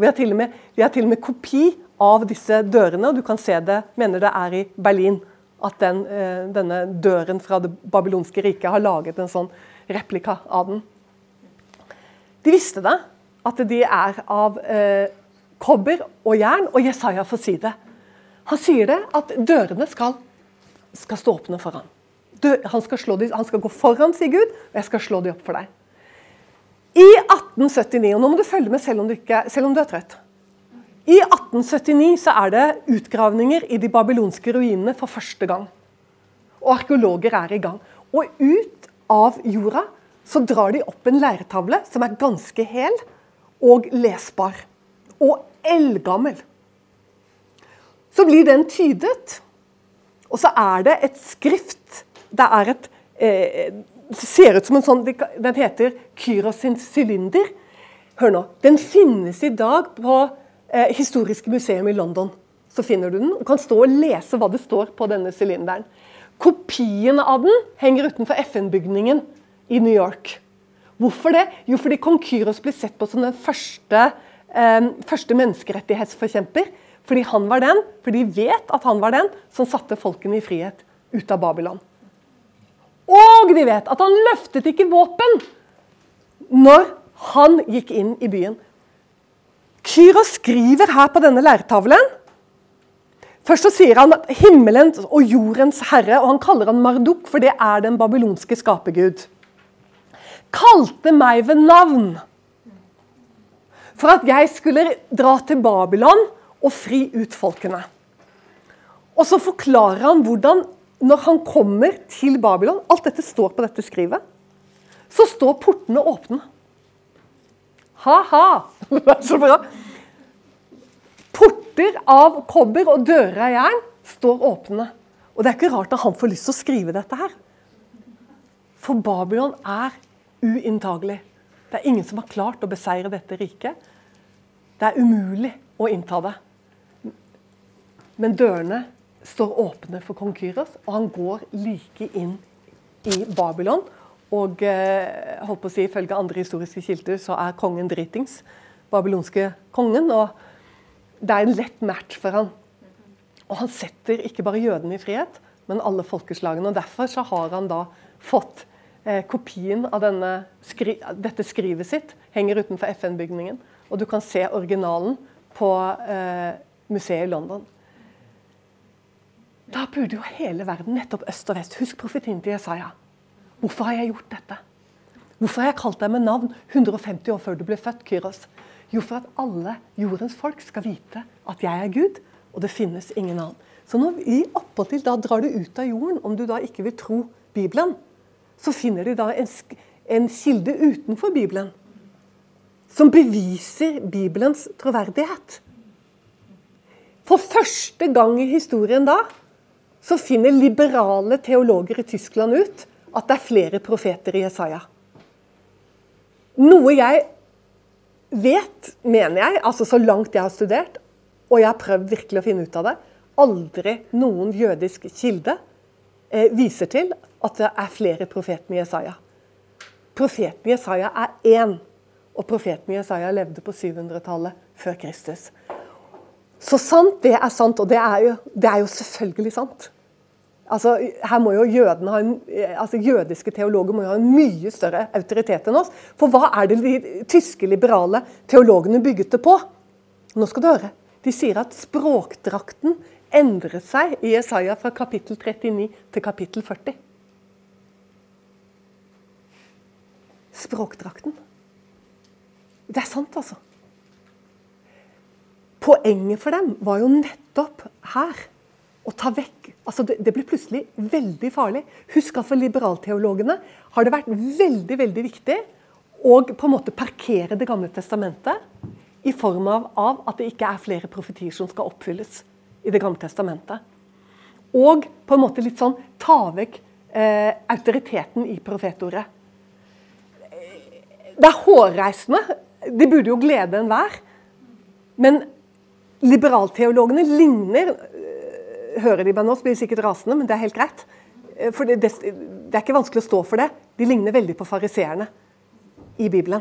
Vi 0.00 0.08
har, 0.08 0.18
og 0.18 0.38
med, 0.38 0.54
vi 0.74 0.82
har 0.82 0.90
til 0.90 1.06
og 1.06 1.12
med 1.12 1.20
kopi 1.22 1.68
av 2.02 2.24
disse 2.26 2.62
dørene, 2.66 3.10
og 3.10 3.18
du 3.18 3.22
kan 3.26 3.38
se 3.38 3.54
det, 3.62 3.82
mener 4.00 4.22
det 4.22 4.32
er 4.34 4.56
i 4.58 4.64
Berlin. 4.74 5.20
At 5.62 5.78
den, 5.78 6.02
eh, 6.10 6.48
denne 6.50 6.80
døren 7.02 7.38
fra 7.38 7.60
det 7.62 7.70
babylonske 7.70 8.42
riket 8.42 8.70
har 8.70 8.82
laget 8.82 9.20
en 9.22 9.30
sånn 9.30 9.50
replika 9.86 10.40
av 10.50 10.72
den. 10.72 10.82
De 12.42 12.50
visste 12.50 12.82
det, 12.82 12.96
at 13.46 13.62
de 13.70 13.82
er 13.86 14.22
av 14.26 14.58
eh, 14.58 15.06
kobber 15.62 16.02
og 16.24 16.34
jern, 16.34 16.66
og 16.72 16.82
Jesaja 16.82 17.22
får 17.22 17.44
si 17.44 17.56
det. 17.62 17.74
Han 18.50 18.58
sier 18.58 18.90
det 18.90 19.00
at 19.14 19.36
dørene 19.38 19.86
skal, 19.86 20.16
skal 20.98 21.20
stå 21.20 21.38
åpne 21.38 21.62
for 21.62 21.78
ham 21.78 21.91
han, 22.48 22.82
skal 22.84 23.18
de, 23.20 23.30
han, 23.32 23.46
skal 23.48 23.62
gå 23.62 23.70
foran, 23.72 24.14
sier 24.16 24.32
Gud, 24.32 24.50
og 24.72 24.80
jeg 24.80 24.88
skal 24.88 25.04
slå 25.06 25.22
de 25.24 25.32
opp 25.32 25.42
for 25.46 25.58
deg. 25.58 25.70
I 26.92 27.08
1879, 27.22 28.12
og 28.12 28.20
nå 28.20 28.32
må 28.32 28.38
du 28.40 28.44
følge 28.44 28.72
med 28.72 28.82
selv 28.84 29.02
om 29.02 29.08
du, 29.08 29.16
ikke, 29.16 29.44
selv 29.52 29.70
om 29.70 29.76
du 29.76 29.80
er 29.80 29.88
trøtt. 29.88 30.18
I 31.08 31.18
1879 31.24 32.20
så 32.22 32.34
er 32.44 32.52
det 32.54 32.66
utgravninger 32.94 33.64
i 33.74 33.78
de 33.82 33.90
babylonske 33.90 34.54
ruinene 34.54 34.94
for 34.94 35.10
første 35.10 35.48
gang. 35.50 35.64
Og 36.62 36.76
arkeologer 36.76 37.34
er 37.34 37.56
i 37.56 37.62
gang. 37.62 37.80
Og 38.14 38.28
ut 38.38 38.90
av 39.10 39.40
jorda 39.42 39.86
så 40.28 40.44
drar 40.46 40.74
de 40.76 40.84
opp 40.86 41.08
en 41.10 41.18
leiretavle 41.18 41.80
som 41.88 42.04
er 42.06 42.14
ganske 42.20 42.66
hel 42.70 42.94
og 43.62 43.88
lesbar. 43.90 44.54
Og 45.18 45.42
eldgammel. 45.66 46.38
Så 48.14 48.26
blir 48.28 48.46
den 48.46 48.68
tydet. 48.70 49.40
Og 50.30 50.38
så 50.42 50.52
er 50.56 50.86
det 50.86 50.98
et 51.08 51.18
skrift. 51.18 52.04
Det 52.32 52.48
er 52.58 52.70
et 52.72 52.88
eh, 53.20 53.72
ser 54.16 54.56
ut 54.56 54.68
som 54.68 54.78
en 54.78 54.84
sånn 54.84 55.02
Den 55.06 55.56
heter 55.56 55.96
Kyros 56.18 56.62
sylinder. 56.84 57.48
Hør 58.20 58.34
nå. 58.34 58.44
Den 58.64 58.78
finnes 58.80 59.42
i 59.44 59.52
dag 59.56 59.92
på 59.96 60.16
eh, 60.68 60.92
Historiske 60.96 61.50
museum 61.50 61.88
i 61.88 61.96
London. 61.96 62.30
Så 62.72 62.84
finner 62.84 63.12
du 63.12 63.18
den 63.20 63.32
og 63.34 63.44
kan 63.48 63.60
stå 63.60 63.82
og 63.84 63.92
lese 63.92 64.38
hva 64.40 64.48
det 64.52 64.62
står 64.62 64.94
på 64.96 65.08
denne 65.10 65.32
sylinderen. 65.34 65.84
Kopien 66.42 67.20
av 67.20 67.44
den 67.44 67.66
henger 67.80 68.10
utenfor 68.10 68.38
FN-bygningen 68.48 69.20
i 69.72 69.80
New 69.80 69.92
York. 69.92 70.38
Hvorfor 71.00 71.34
det? 71.34 71.46
Jo, 71.68 71.78
fordi 71.80 71.98
kong 72.00 72.18
Kyros 72.22 72.60
ble 72.62 72.72
sett 72.74 72.94
på 72.98 73.08
som 73.10 73.24
den 73.24 73.36
første, 73.36 74.12
eh, 74.54 74.88
første 75.08 75.36
menneskerettighetsforkjemper. 75.38 76.72
Fordi 77.08 77.22
han 77.26 77.48
var 77.50 77.60
den, 77.64 77.80
for 78.04 78.14
de 78.14 78.22
vet 78.24 78.68
at 78.70 78.84
han 78.86 79.00
var 79.02 79.10
den 79.10 79.30
som 79.50 79.66
satte 79.66 79.98
folkene 79.98 80.38
i 80.38 80.44
frihet 80.44 80.84
ut 81.12 81.30
av 81.34 81.40
Babylon. 81.42 81.80
Og 83.12 83.52
de 83.52 83.64
vet 83.66 83.88
at 83.92 84.02
han 84.02 84.18
løftet 84.30 84.68
ikke 84.72 84.88
våpen 84.90 85.40
når 86.52 86.88
han 87.32 87.60
gikk 87.70 87.92
inn 87.94 88.14
i 88.24 88.30
byen. 88.32 88.56
Kyros 89.86 90.36
skriver 90.38 90.92
her 90.94 91.10
på 91.12 91.22
denne 91.24 91.42
lærtavlen 91.44 92.10
Først 93.42 93.66
så 93.66 93.72
sier 93.74 93.98
han 93.98 94.14
at 94.14 94.28
himmelens 94.38 95.00
og 95.02 95.24
jordens 95.26 95.80
herre, 95.88 96.20
og 96.20 96.28
han 96.28 96.42
kaller 96.42 96.68
han 96.70 96.78
Marduk, 96.78 97.24
for 97.26 97.42
det 97.42 97.50
er 97.50 97.80
den 97.82 97.96
babylonske 97.98 98.54
skapergud. 98.54 99.24
Kalte 100.54 101.14
meg 101.16 101.48
ved 101.48 101.58
navn 101.64 102.04
for 103.98 104.14
at 104.14 104.26
jeg 104.26 104.50
skulle 104.50 104.84
dra 105.10 105.36
til 105.46 105.58
Babylon 105.62 106.22
og 106.62 106.70
fri 106.74 107.04
ut 107.14 107.34
folkene. 107.34 107.82
Og 109.18 109.26
så 109.28 109.38
forklarer 109.42 110.02
han 110.06 110.22
hvordan 110.26 110.62
når 111.02 111.22
han 111.26 111.40
kommer 111.46 111.96
til 112.10 112.38
Babylon 112.42 112.82
Alt 112.92 113.08
dette 113.08 113.24
står 113.26 113.54
på 113.56 113.64
dette 113.64 113.82
skrivet. 113.84 114.22
Så 115.12 115.26
står 115.28 115.58
portene 115.60 116.00
åpne. 116.00 116.38
Ha-ha! 118.06 118.46
Så 119.28 119.38
bra. 119.42 119.58
Porter 121.32 121.98
av 122.08 122.42
kobber 122.50 122.88
og 122.92 123.04
dører 123.08 123.40
av 123.48 123.56
jern 123.56 123.82
står 124.14 124.46
åpne. 124.48 124.86
Og 125.32 125.42
det 125.42 125.52
er 125.52 125.58
ikke 125.58 125.72
rart 125.72 125.94
at 125.94 126.04
han 126.04 126.16
får 126.18 126.32
lyst 126.32 126.48
til 126.48 126.54
å 126.54 126.60
skrive 126.60 126.94
dette 126.96 127.18
her. 127.18 127.34
For 128.82 128.98
Babylon 128.98 129.54
er 129.62 129.94
uinntagelig. 130.42 131.20
Det 131.70 131.80
er 131.80 131.88
ingen 131.88 132.04
som 132.04 132.20
har 132.20 132.30
klart 132.30 132.64
å 132.64 132.70
beseire 132.70 133.12
dette 133.12 133.38
riket. 133.40 133.78
Det 134.78 134.90
er 134.90 134.98
umulig 134.98 135.52
å 135.80 135.88
innta 135.88 136.18
det. 136.24 136.34
Men 138.20 138.34
dørene 138.36 138.82
står 139.26 139.58
åpne 139.62 140.00
for 140.04 140.18
kong 140.18 140.32
Kyros, 140.36 140.76
og 140.86 140.94
han 140.96 141.10
går 141.12 141.44
like 141.54 142.08
inn 142.18 142.36
i 143.08 143.22
Babylon. 143.36 143.84
Og 144.32 144.62
eh, 144.64 145.38
holdt 145.44 145.62
på 145.62 145.68
å 145.68 145.72
si, 145.72 145.86
ifølge 145.86 146.16
andre 146.16 146.40
historiske 146.40 146.82
kilder 146.84 147.18
så 147.20 147.36
er 147.36 147.56
kongen 147.58 147.90
dritings. 147.90 148.40
Babylonske 148.92 149.50
kongen. 149.76 150.08
Og 150.12 150.32
det 151.20 151.36
er 151.36 151.46
en 151.46 151.56
lett 151.56 151.84
match 151.84 152.16
for 152.20 152.36
han. 152.36 152.52
Og 153.50 153.58
han 153.60 153.72
setter 153.72 154.22
ikke 154.24 154.44
bare 154.46 154.62
jødene 154.62 154.96
i 154.96 155.02
frihet, 155.02 155.36
men 155.68 155.82
alle 155.84 156.04
folkeslagene. 156.06 156.70
og 156.70 156.78
Derfor 156.78 157.10
så 157.10 157.24
har 157.28 157.52
han 157.52 157.68
da 157.68 157.84
fått 158.22 158.64
eh, 159.04 159.20
kopien 159.28 159.84
av 159.90 160.00
denne, 160.04 160.32
skri 160.64 160.96
dette 161.12 161.44
skrivet 161.44 161.88
sitt. 161.88 162.16
Henger 162.32 162.62
utenfor 162.64 162.94
FN-bygningen. 162.96 163.60
Og 163.92 164.00
du 164.00 164.06
kan 164.08 164.24
se 164.24 164.46
originalen 164.48 165.18
på 165.58 165.68
eh, 166.08 166.56
museet 166.88 167.26
i 167.26 167.30
London. 167.30 167.66
Da 169.72 169.86
burde 169.88 170.18
jo 170.18 170.24
hele 170.36 170.66
verden, 170.68 170.98
nettopp 170.98 171.24
øst 171.28 171.48
og 171.50 171.56
vest 171.56 171.78
Husk 171.80 171.96
profetien 171.96 172.42
til 172.44 172.52
Jesaja. 172.52 172.90
Hvorfor 173.60 173.88
har 173.88 174.02
jeg 174.02 174.10
gjort 174.10 174.28
dette? 174.34 174.58
Hvorfor 175.38 175.62
har 175.62 175.70
jeg 175.70 175.78
kalt 175.80 176.00
deg 176.02 176.12
med 176.12 176.26
navn 176.26 176.52
150 176.74 177.32
år 177.32 177.40
før 177.40 177.56
du 177.56 177.64
ble 177.66 177.78
født, 177.80 178.04
Kyros? 178.04 178.44
Jo, 178.92 179.00
for 179.00 179.22
at 179.22 179.28
alle 179.40 179.78
jordens 179.96 180.34
folk 180.36 180.60
skal 180.60 180.84
vite 180.84 181.24
at 181.48 181.64
jeg 181.64 181.84
er 181.84 181.92
Gud, 181.94 182.20
og 182.52 182.62
det 182.62 182.70
finnes 182.70 183.12
ingen 183.16 183.38
annen. 183.38 183.56
Så 183.88 183.98
når 183.98 184.18
vi 184.20 184.42
oppåtil 184.54 185.02
da 185.04 185.16
drar 185.16 185.42
det 185.42 185.54
ut 185.56 185.78
av 185.80 185.88
jorden, 185.88 186.20
om 186.22 186.36
du 186.36 186.44
da 186.46 186.60
ikke 186.62 186.84
vil 186.86 186.96
tro 186.96 187.22
Bibelen, 187.56 187.96
så 188.60 188.72
finner 188.76 189.08
de 189.08 189.16
da 189.18 189.30
en, 189.34 189.48
en 190.06 190.28
kilde 190.30 190.76
utenfor 190.76 191.32
Bibelen 191.34 191.72
som 192.92 193.10
beviser 193.10 194.02
Bibelens 194.04 194.68
troverdighet. 194.80 195.62
For 197.24 197.40
første 197.40 198.08
gang 198.12 198.36
i 198.42 198.50
historien 198.52 199.06
da 199.08 199.22
så 200.02 200.18
finner 200.18 200.50
liberale 200.50 201.38
teologer 201.38 202.00
i 202.00 202.02
Tyskland 202.02 202.54
ut 202.54 202.86
at 203.12 203.28
det 203.28 203.36
er 203.36 203.44
flere 203.44 203.80
profeter 203.84 204.36
i 204.36 204.42
Jesaja. 204.42 204.80
Noe 206.62 206.94
jeg 206.96 207.22
vet, 208.32 208.92
mener 209.04 209.38
jeg, 209.40 209.60
altså 209.62 209.86
så 209.88 210.00
langt 210.00 210.34
jeg 210.34 210.42
har 210.42 210.52
studert, 210.52 210.98
og 211.52 211.60
jeg 211.60 211.68
har 211.68 211.80
prøvd 211.80 212.08
virkelig 212.10 212.40
å 212.40 212.44
finne 212.44 212.64
ut 212.66 212.78
av 212.80 212.88
det, 212.88 212.94
aldri 213.42 213.94
noen 214.16 214.52
jødisk 214.56 215.06
kilde 215.12 215.56
eh, 216.32 216.48
viser 216.52 216.90
til 216.92 217.12
at 217.14 217.60
det 217.60 217.70
er 217.70 217.92
flere 217.92 218.28
profeter 218.30 218.74
i 218.74 218.80
Jesaja. 218.80 219.14
Profeten 220.16 220.72
Jesaja 220.72 221.12
er 221.16 221.32
én, 221.48 221.78
og 222.32 222.48
profeten 222.48 222.96
Jesaja 222.96 223.30
levde 223.32 223.64
på 223.64 223.74
700-tallet 223.76 224.56
før 224.82 224.96
Kristus. 225.00 225.50
Så 226.62 226.78
sant 226.78 227.18
det 227.24 227.34
er 227.34 227.50
sant, 227.50 227.80
og 227.82 227.90
det 227.90 227.98
er 227.98 228.28
jo, 228.28 228.36
det 228.54 228.70
er 228.70 228.82
jo 228.84 228.90
selvfølgelig 228.90 229.52
sant. 229.56 229.88
Altså, 230.72 230.94
her 231.26 231.40
må 231.42 231.52
jo 231.56 231.66
jødene 231.68 232.12
ha 232.14 232.20
en, 232.22 232.32
altså, 232.80 233.00
Jødiske 233.02 233.52
teologer 233.52 233.92
må 233.92 234.04
jo 234.04 234.12
ha 234.12 234.16
en 234.16 234.30
mye 234.32 234.70
større 234.72 235.08
autoritet 235.16 235.66
enn 235.68 235.76
oss. 235.82 235.90
For 236.16 236.32
hva 236.32 236.52
er 236.62 236.70
det 236.70 236.78
de 236.84 237.24
tyske 237.28 237.68
liberale 237.68 238.22
teologene 238.48 239.02
bygget 239.04 239.34
det 239.34 239.42
på? 239.44 239.56
Nå 240.38 240.48
skal 240.48 240.64
du 240.64 240.68
høre. 240.70 240.92
De 241.22 241.34
sier 241.34 241.58
at 241.60 241.74
språkdrakten 241.76 242.96
endret 243.34 243.84
seg 243.84 244.14
i 244.22 244.32
Jesaja 244.36 244.78
fra 244.78 244.94
kapittel 244.94 245.36
39 245.36 245.90
til 246.14 246.24
kapittel 246.24 246.64
40. 246.64 246.96
Språkdrakten. 250.62 251.36
Det 252.88 253.02
er 253.02 253.08
sant, 253.08 253.36
altså. 253.36 253.58
Poenget 255.82 256.40
for 256.42 256.54
dem 256.54 256.74
var 256.84 257.02
jo 257.02 257.10
nettopp 257.10 257.86
her 258.14 258.46
å 259.02 259.12
ta 259.18 259.32
vekk 259.34 259.72
altså 259.88 260.04
det, 260.06 260.18
det 260.22 260.32
blir 260.34 260.46
plutselig 260.46 260.84
veldig 260.96 261.50
farlig. 261.54 261.82
Husk 262.14 262.38
at 262.38 262.46
for 262.48 262.58
liberalteologene 262.58 263.58
har 263.96 264.06
det 264.06 264.14
vært 264.14 264.30
veldig 264.30 264.98
veldig 265.00 265.24
viktig 265.26 265.58
å 266.22 266.38
på 266.46 266.68
en 266.68 266.74
måte 266.76 266.94
parkere 266.94 267.58
Det 267.58 267.66
gamle 267.66 267.88
testamentet 267.90 268.62
i 269.26 269.32
form 269.34 269.66
av, 269.70 269.88
av 269.98 270.22
at 270.30 270.38
det 270.38 270.52
ikke 270.52 270.70
er 270.70 270.82
flere 270.82 271.10
profetier 271.10 271.54
som 271.54 271.68
skal 271.70 271.90
oppfylles 271.90 272.42
i 272.82 272.90
Det 272.90 273.00
gamle 273.02 273.18
testamentet. 273.22 273.82
Og 274.74 275.04
på 275.26 275.36
en 275.36 275.42
måte 275.42 275.62
litt 275.62 275.78
sånn 275.78 275.94
ta 276.22 276.50
vekk 276.54 276.78
eh, 277.14 277.52
autoriteten 277.70 278.46
i 278.48 278.56
profetordet. 278.64 279.24
Det 281.32 281.48
er 281.48 281.60
hårreisende. 281.64 282.40
Det 282.86 283.08
burde 283.08 283.30
jo 283.30 283.38
glede 283.40 283.78
enhver. 283.82 284.16
Men 285.22 285.42
liberalteologene 286.22 287.24
ligner 287.26 287.94
øh, 287.94 288.28
Hører 289.02 289.24
de 289.24 289.32
meg 289.32 289.46
nå, 289.46 289.54
så 289.56 289.64
blir 289.64 289.72
de 289.72 289.80
sikkert 289.80 290.02
rasende, 290.04 290.36
men 290.36 290.48
det 290.48 290.52
er 290.52 290.66
helt 290.66 290.76
greit. 290.76 291.06
Øh, 291.56 291.72
for 291.72 291.88
det, 291.88 291.96
det, 292.02 292.12
det, 292.20 292.74
er 292.74 292.82
ikke 292.82 292.96
vanskelig 292.98 293.22
å 293.22 293.28
stå 293.28 293.40
for 293.48 293.62
det. 293.62 293.70
De 293.96 294.08
ligner 294.08 294.34
veldig 294.34 294.56
på 294.58 294.66
fariseerne 294.68 295.28
i 296.20 296.28
Bibelen. 296.32 296.60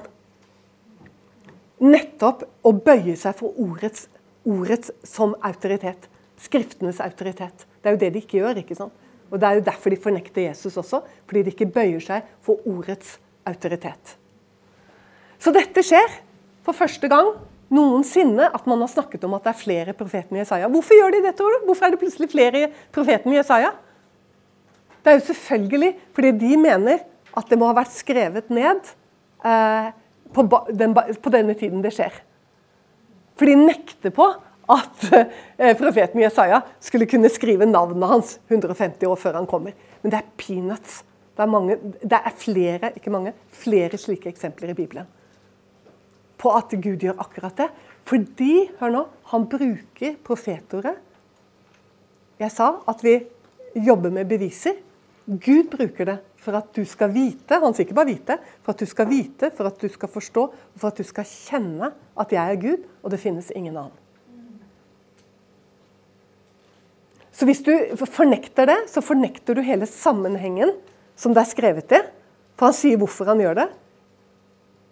Nettopp 1.82 2.46
å 2.64 2.72
bøye 2.78 3.18
seg 3.20 3.36
for 3.40 3.58
ordets, 3.60 4.08
ordets 4.48 4.94
som 5.04 5.36
autoritet. 5.44 6.08
Skriftenes 6.42 7.02
autoritet. 7.04 7.66
Det 7.82 7.90
er 7.90 7.98
jo 7.98 8.02
det 8.06 8.14
de 8.16 8.24
ikke 8.24 8.40
gjør. 8.40 8.64
ikke 8.64 8.80
sant? 8.80 8.96
Og 9.32 9.40
Det 9.40 9.48
er 9.48 9.60
jo 9.60 9.68
derfor 9.68 9.92
de 9.92 10.00
fornekter 10.00 10.48
Jesus 10.48 10.78
også. 10.78 11.02
Fordi 11.28 11.44
de 11.44 11.54
ikke 11.54 11.72
bøyer 11.74 12.04
seg 12.04 12.32
for 12.46 12.64
ordets 12.70 13.18
autoritet. 13.48 14.16
Så 15.42 15.52
dette 15.52 15.84
skjer 15.84 16.20
for 16.64 16.78
første 16.78 17.10
gang 17.10 17.34
noensinne 17.72 18.50
at 18.52 18.68
man 18.68 18.84
har 18.84 18.92
snakket 18.92 19.24
om 19.26 19.38
at 19.38 19.46
det 19.46 19.54
er 19.54 19.62
flere 19.62 19.96
profeter 19.98 20.36
i 20.36 20.42
Jesaja. 20.42 20.70
Hvorfor 20.72 20.98
gjør 20.98 21.16
de 21.16 21.24
det, 21.26 21.34
tror 21.38 21.54
du? 21.56 21.66
Hvorfor 21.70 21.88
er 21.88 21.94
det 21.94 22.02
plutselig 22.02 22.30
flere 22.32 22.68
profeter 22.94 23.32
i 23.32 23.38
Jesaja? 23.40 23.72
Det 25.02 25.12
er 25.12 25.18
jo 25.18 25.28
selvfølgelig 25.32 25.92
fordi 26.16 26.32
de 26.44 26.58
mener 26.60 27.06
at 27.38 27.48
det 27.50 27.58
må 27.60 27.70
ha 27.70 27.78
vært 27.78 27.94
skrevet 27.96 28.52
ned 28.52 28.92
eh, 29.48 29.88
på, 30.36 30.46
den, 30.70 30.96
på, 30.96 31.34
denne 31.34 31.56
tiden 31.58 31.84
det 31.84 31.94
skjer. 31.96 32.18
For 33.40 33.48
de 33.48 33.56
nekter 33.56 34.14
på 34.14 34.28
at 34.72 35.08
eh, 35.16 35.72
profeten 35.80 36.22
Jesaja 36.22 36.60
skulle 36.84 37.08
kunne 37.10 37.32
skrive 37.32 37.66
navnet 37.70 38.12
hans 38.12 38.36
150 38.52 39.08
år 39.08 39.18
før 39.24 39.40
han 39.40 39.50
kommer. 39.50 39.74
Men 40.04 40.14
det 40.14 40.20
er 40.20 40.36
peanuts. 40.38 41.02
Det 41.32 41.48
er, 41.48 41.50
mange, 41.50 41.80
det 42.04 42.20
er 42.20 42.38
flere, 42.38 42.92
ikke 43.00 43.16
mange, 43.16 43.32
flere 43.56 43.98
slike 43.98 44.30
eksempler 44.30 44.76
i 44.76 44.78
Bibelen 44.78 45.08
på 46.42 46.52
at 46.58 46.74
Gud 46.82 47.04
gjør 47.06 47.22
akkurat 47.22 47.58
det. 47.60 47.70
Fordi, 48.08 48.72
hør 48.80 48.96
nå, 48.96 49.06
han 49.32 49.46
bruker 49.50 50.18
profetordet. 50.26 50.98
Jeg 52.42 52.54
sa 52.54 52.74
at 52.90 53.04
vi 53.06 53.20
jobber 53.78 54.14
med 54.14 54.30
beviser. 54.30 54.80
Gud 55.30 55.70
bruker 55.72 56.10
det 56.10 56.20
for 56.42 56.58
at 56.58 56.72
du 56.74 56.82
skal 56.90 57.12
vite, 57.14 57.60
han 57.62 57.76
sier 57.78 57.86
ikke 57.86 57.98
bare 58.00 58.10
vite, 58.10 58.38
for 58.66 58.74
at 58.74 58.82
du 58.82 58.90
skal 58.90 59.06
vite, 59.12 59.52
for 59.54 59.70
at 59.70 59.78
du 59.78 59.86
skal 59.94 60.10
forstå, 60.10 60.46
for 60.74 60.90
at 60.90 60.98
du 60.98 61.06
skal 61.06 61.28
kjenne 61.30 61.92
at 62.18 62.34
jeg 62.34 62.42
er 62.42 62.62
Gud, 62.64 62.88
og 63.06 63.14
det 63.14 63.22
finnes 63.22 63.52
ingen 63.54 63.78
annen. 63.78 63.98
Så 67.32 67.46
hvis 67.48 67.62
du 67.66 67.72
fornekter 68.10 68.68
det, 68.70 68.80
så 68.92 69.02
fornekter 69.06 69.58
du 69.58 69.62
hele 69.66 69.88
sammenhengen 69.90 70.74
som 71.18 71.34
det 71.34 71.46
er 71.46 71.50
skrevet 71.50 71.94
i. 71.96 72.02
For 72.58 72.70
han 72.70 72.76
sier 72.78 73.00
hvorfor 73.02 73.30
han 73.32 73.40
gjør 73.42 73.62
det. 73.62 73.70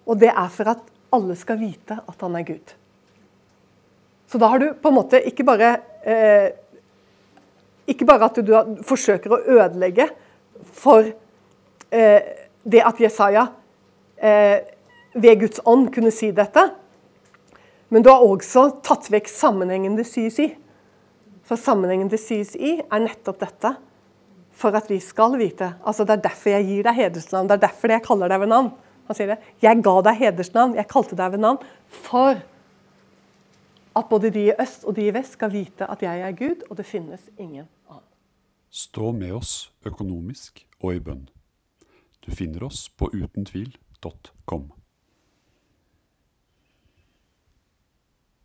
Og 0.10 0.18
det 0.22 0.32
er 0.32 0.47
for 0.54 0.72
at 0.72 0.86
alle 1.16 1.36
skal 1.39 1.60
vite 1.62 1.99
at 2.05 2.26
han 2.26 2.38
er 2.38 2.47
Gud. 2.47 2.74
Så 4.30 4.38
da 4.38 4.49
har 4.51 4.62
du 4.62 4.74
på 4.78 4.91
en 4.91 4.97
måte 4.99 5.22
ikke 5.26 5.45
bare 5.47 5.72
eh, 6.05 6.51
Ikke 7.89 8.05
bare 8.05 8.28
at 8.30 8.36
du 8.45 8.51
forsøker 8.86 9.34
å 9.34 9.39
ødelegge 9.57 10.05
for 10.78 11.07
eh, 11.89 12.28
det 12.62 12.84
at 12.86 12.99
Jesaja 13.01 13.47
eh, 14.22 14.60
ved 15.18 15.39
Guds 15.41 15.64
ånd 15.66 15.88
kunne 15.95 16.12
si 16.14 16.30
dette, 16.36 16.68
men 17.89 18.05
du 18.05 18.12
har 18.12 18.22
også 18.22 18.68
tatt 18.86 19.10
vekk 19.10 19.32
sammenhengen 19.32 19.95
det 19.97 20.05
sies 20.05 20.38
i. 20.43 20.51
For 21.47 21.57
sammenhengen 21.57 22.12
det 22.12 22.20
sies 22.22 22.53
i, 22.53 22.76
er 22.78 23.01
nettopp 23.01 23.39
dette. 23.41 23.74
For 24.60 24.76
at 24.78 24.91
vi 24.91 24.99
skal 25.01 25.34
vite. 25.39 25.72
Altså 25.82 26.05
Det 26.05 26.20
er 26.20 26.26
derfor 26.28 26.53
jeg 26.53 26.68
gir 26.68 26.86
deg 26.86 26.99
hedersnavn. 26.99 27.49
Det 27.49 27.57
er 27.57 27.66
derfor 27.66 27.95
jeg 27.95 28.05
kaller 28.05 28.30
deg 28.30 28.43
ved 28.43 28.51
navn. 28.51 28.70
Han 29.10 29.18
sier 29.18 29.34
det. 29.34 29.39
Jeg 29.64 29.82
ga 29.84 29.95
deg 30.05 30.20
hedersnavn, 30.22 30.78
jeg 30.78 30.89
kalte 30.91 31.18
deg 31.18 31.34
ved 31.34 31.41
navn. 31.41 31.64
For 31.89 32.38
at 33.97 34.10
både 34.10 34.30
de 34.32 34.45
i 34.47 34.55
øst 34.62 34.86
og 34.86 34.95
de 34.95 35.07
i 35.10 35.14
vest 35.14 35.36
skal 35.36 35.51
vite 35.53 35.88
at 35.89 36.03
jeg 36.05 36.22
er 36.22 36.38
Gud, 36.38 36.64
og 36.70 36.78
det 36.78 36.86
finnes 36.86 37.26
ingen 37.38 37.66
annen. 37.89 38.05
Stå 38.70 39.12
med 39.12 39.34
oss 39.34 39.72
økonomisk 39.86 40.62
og 40.84 40.93
i 40.95 41.01
bønn. 41.01 41.26
Du 42.22 42.30
finner 42.36 42.68
oss 42.68 42.86
på 42.89 43.10
utentvil.com. 43.10 44.70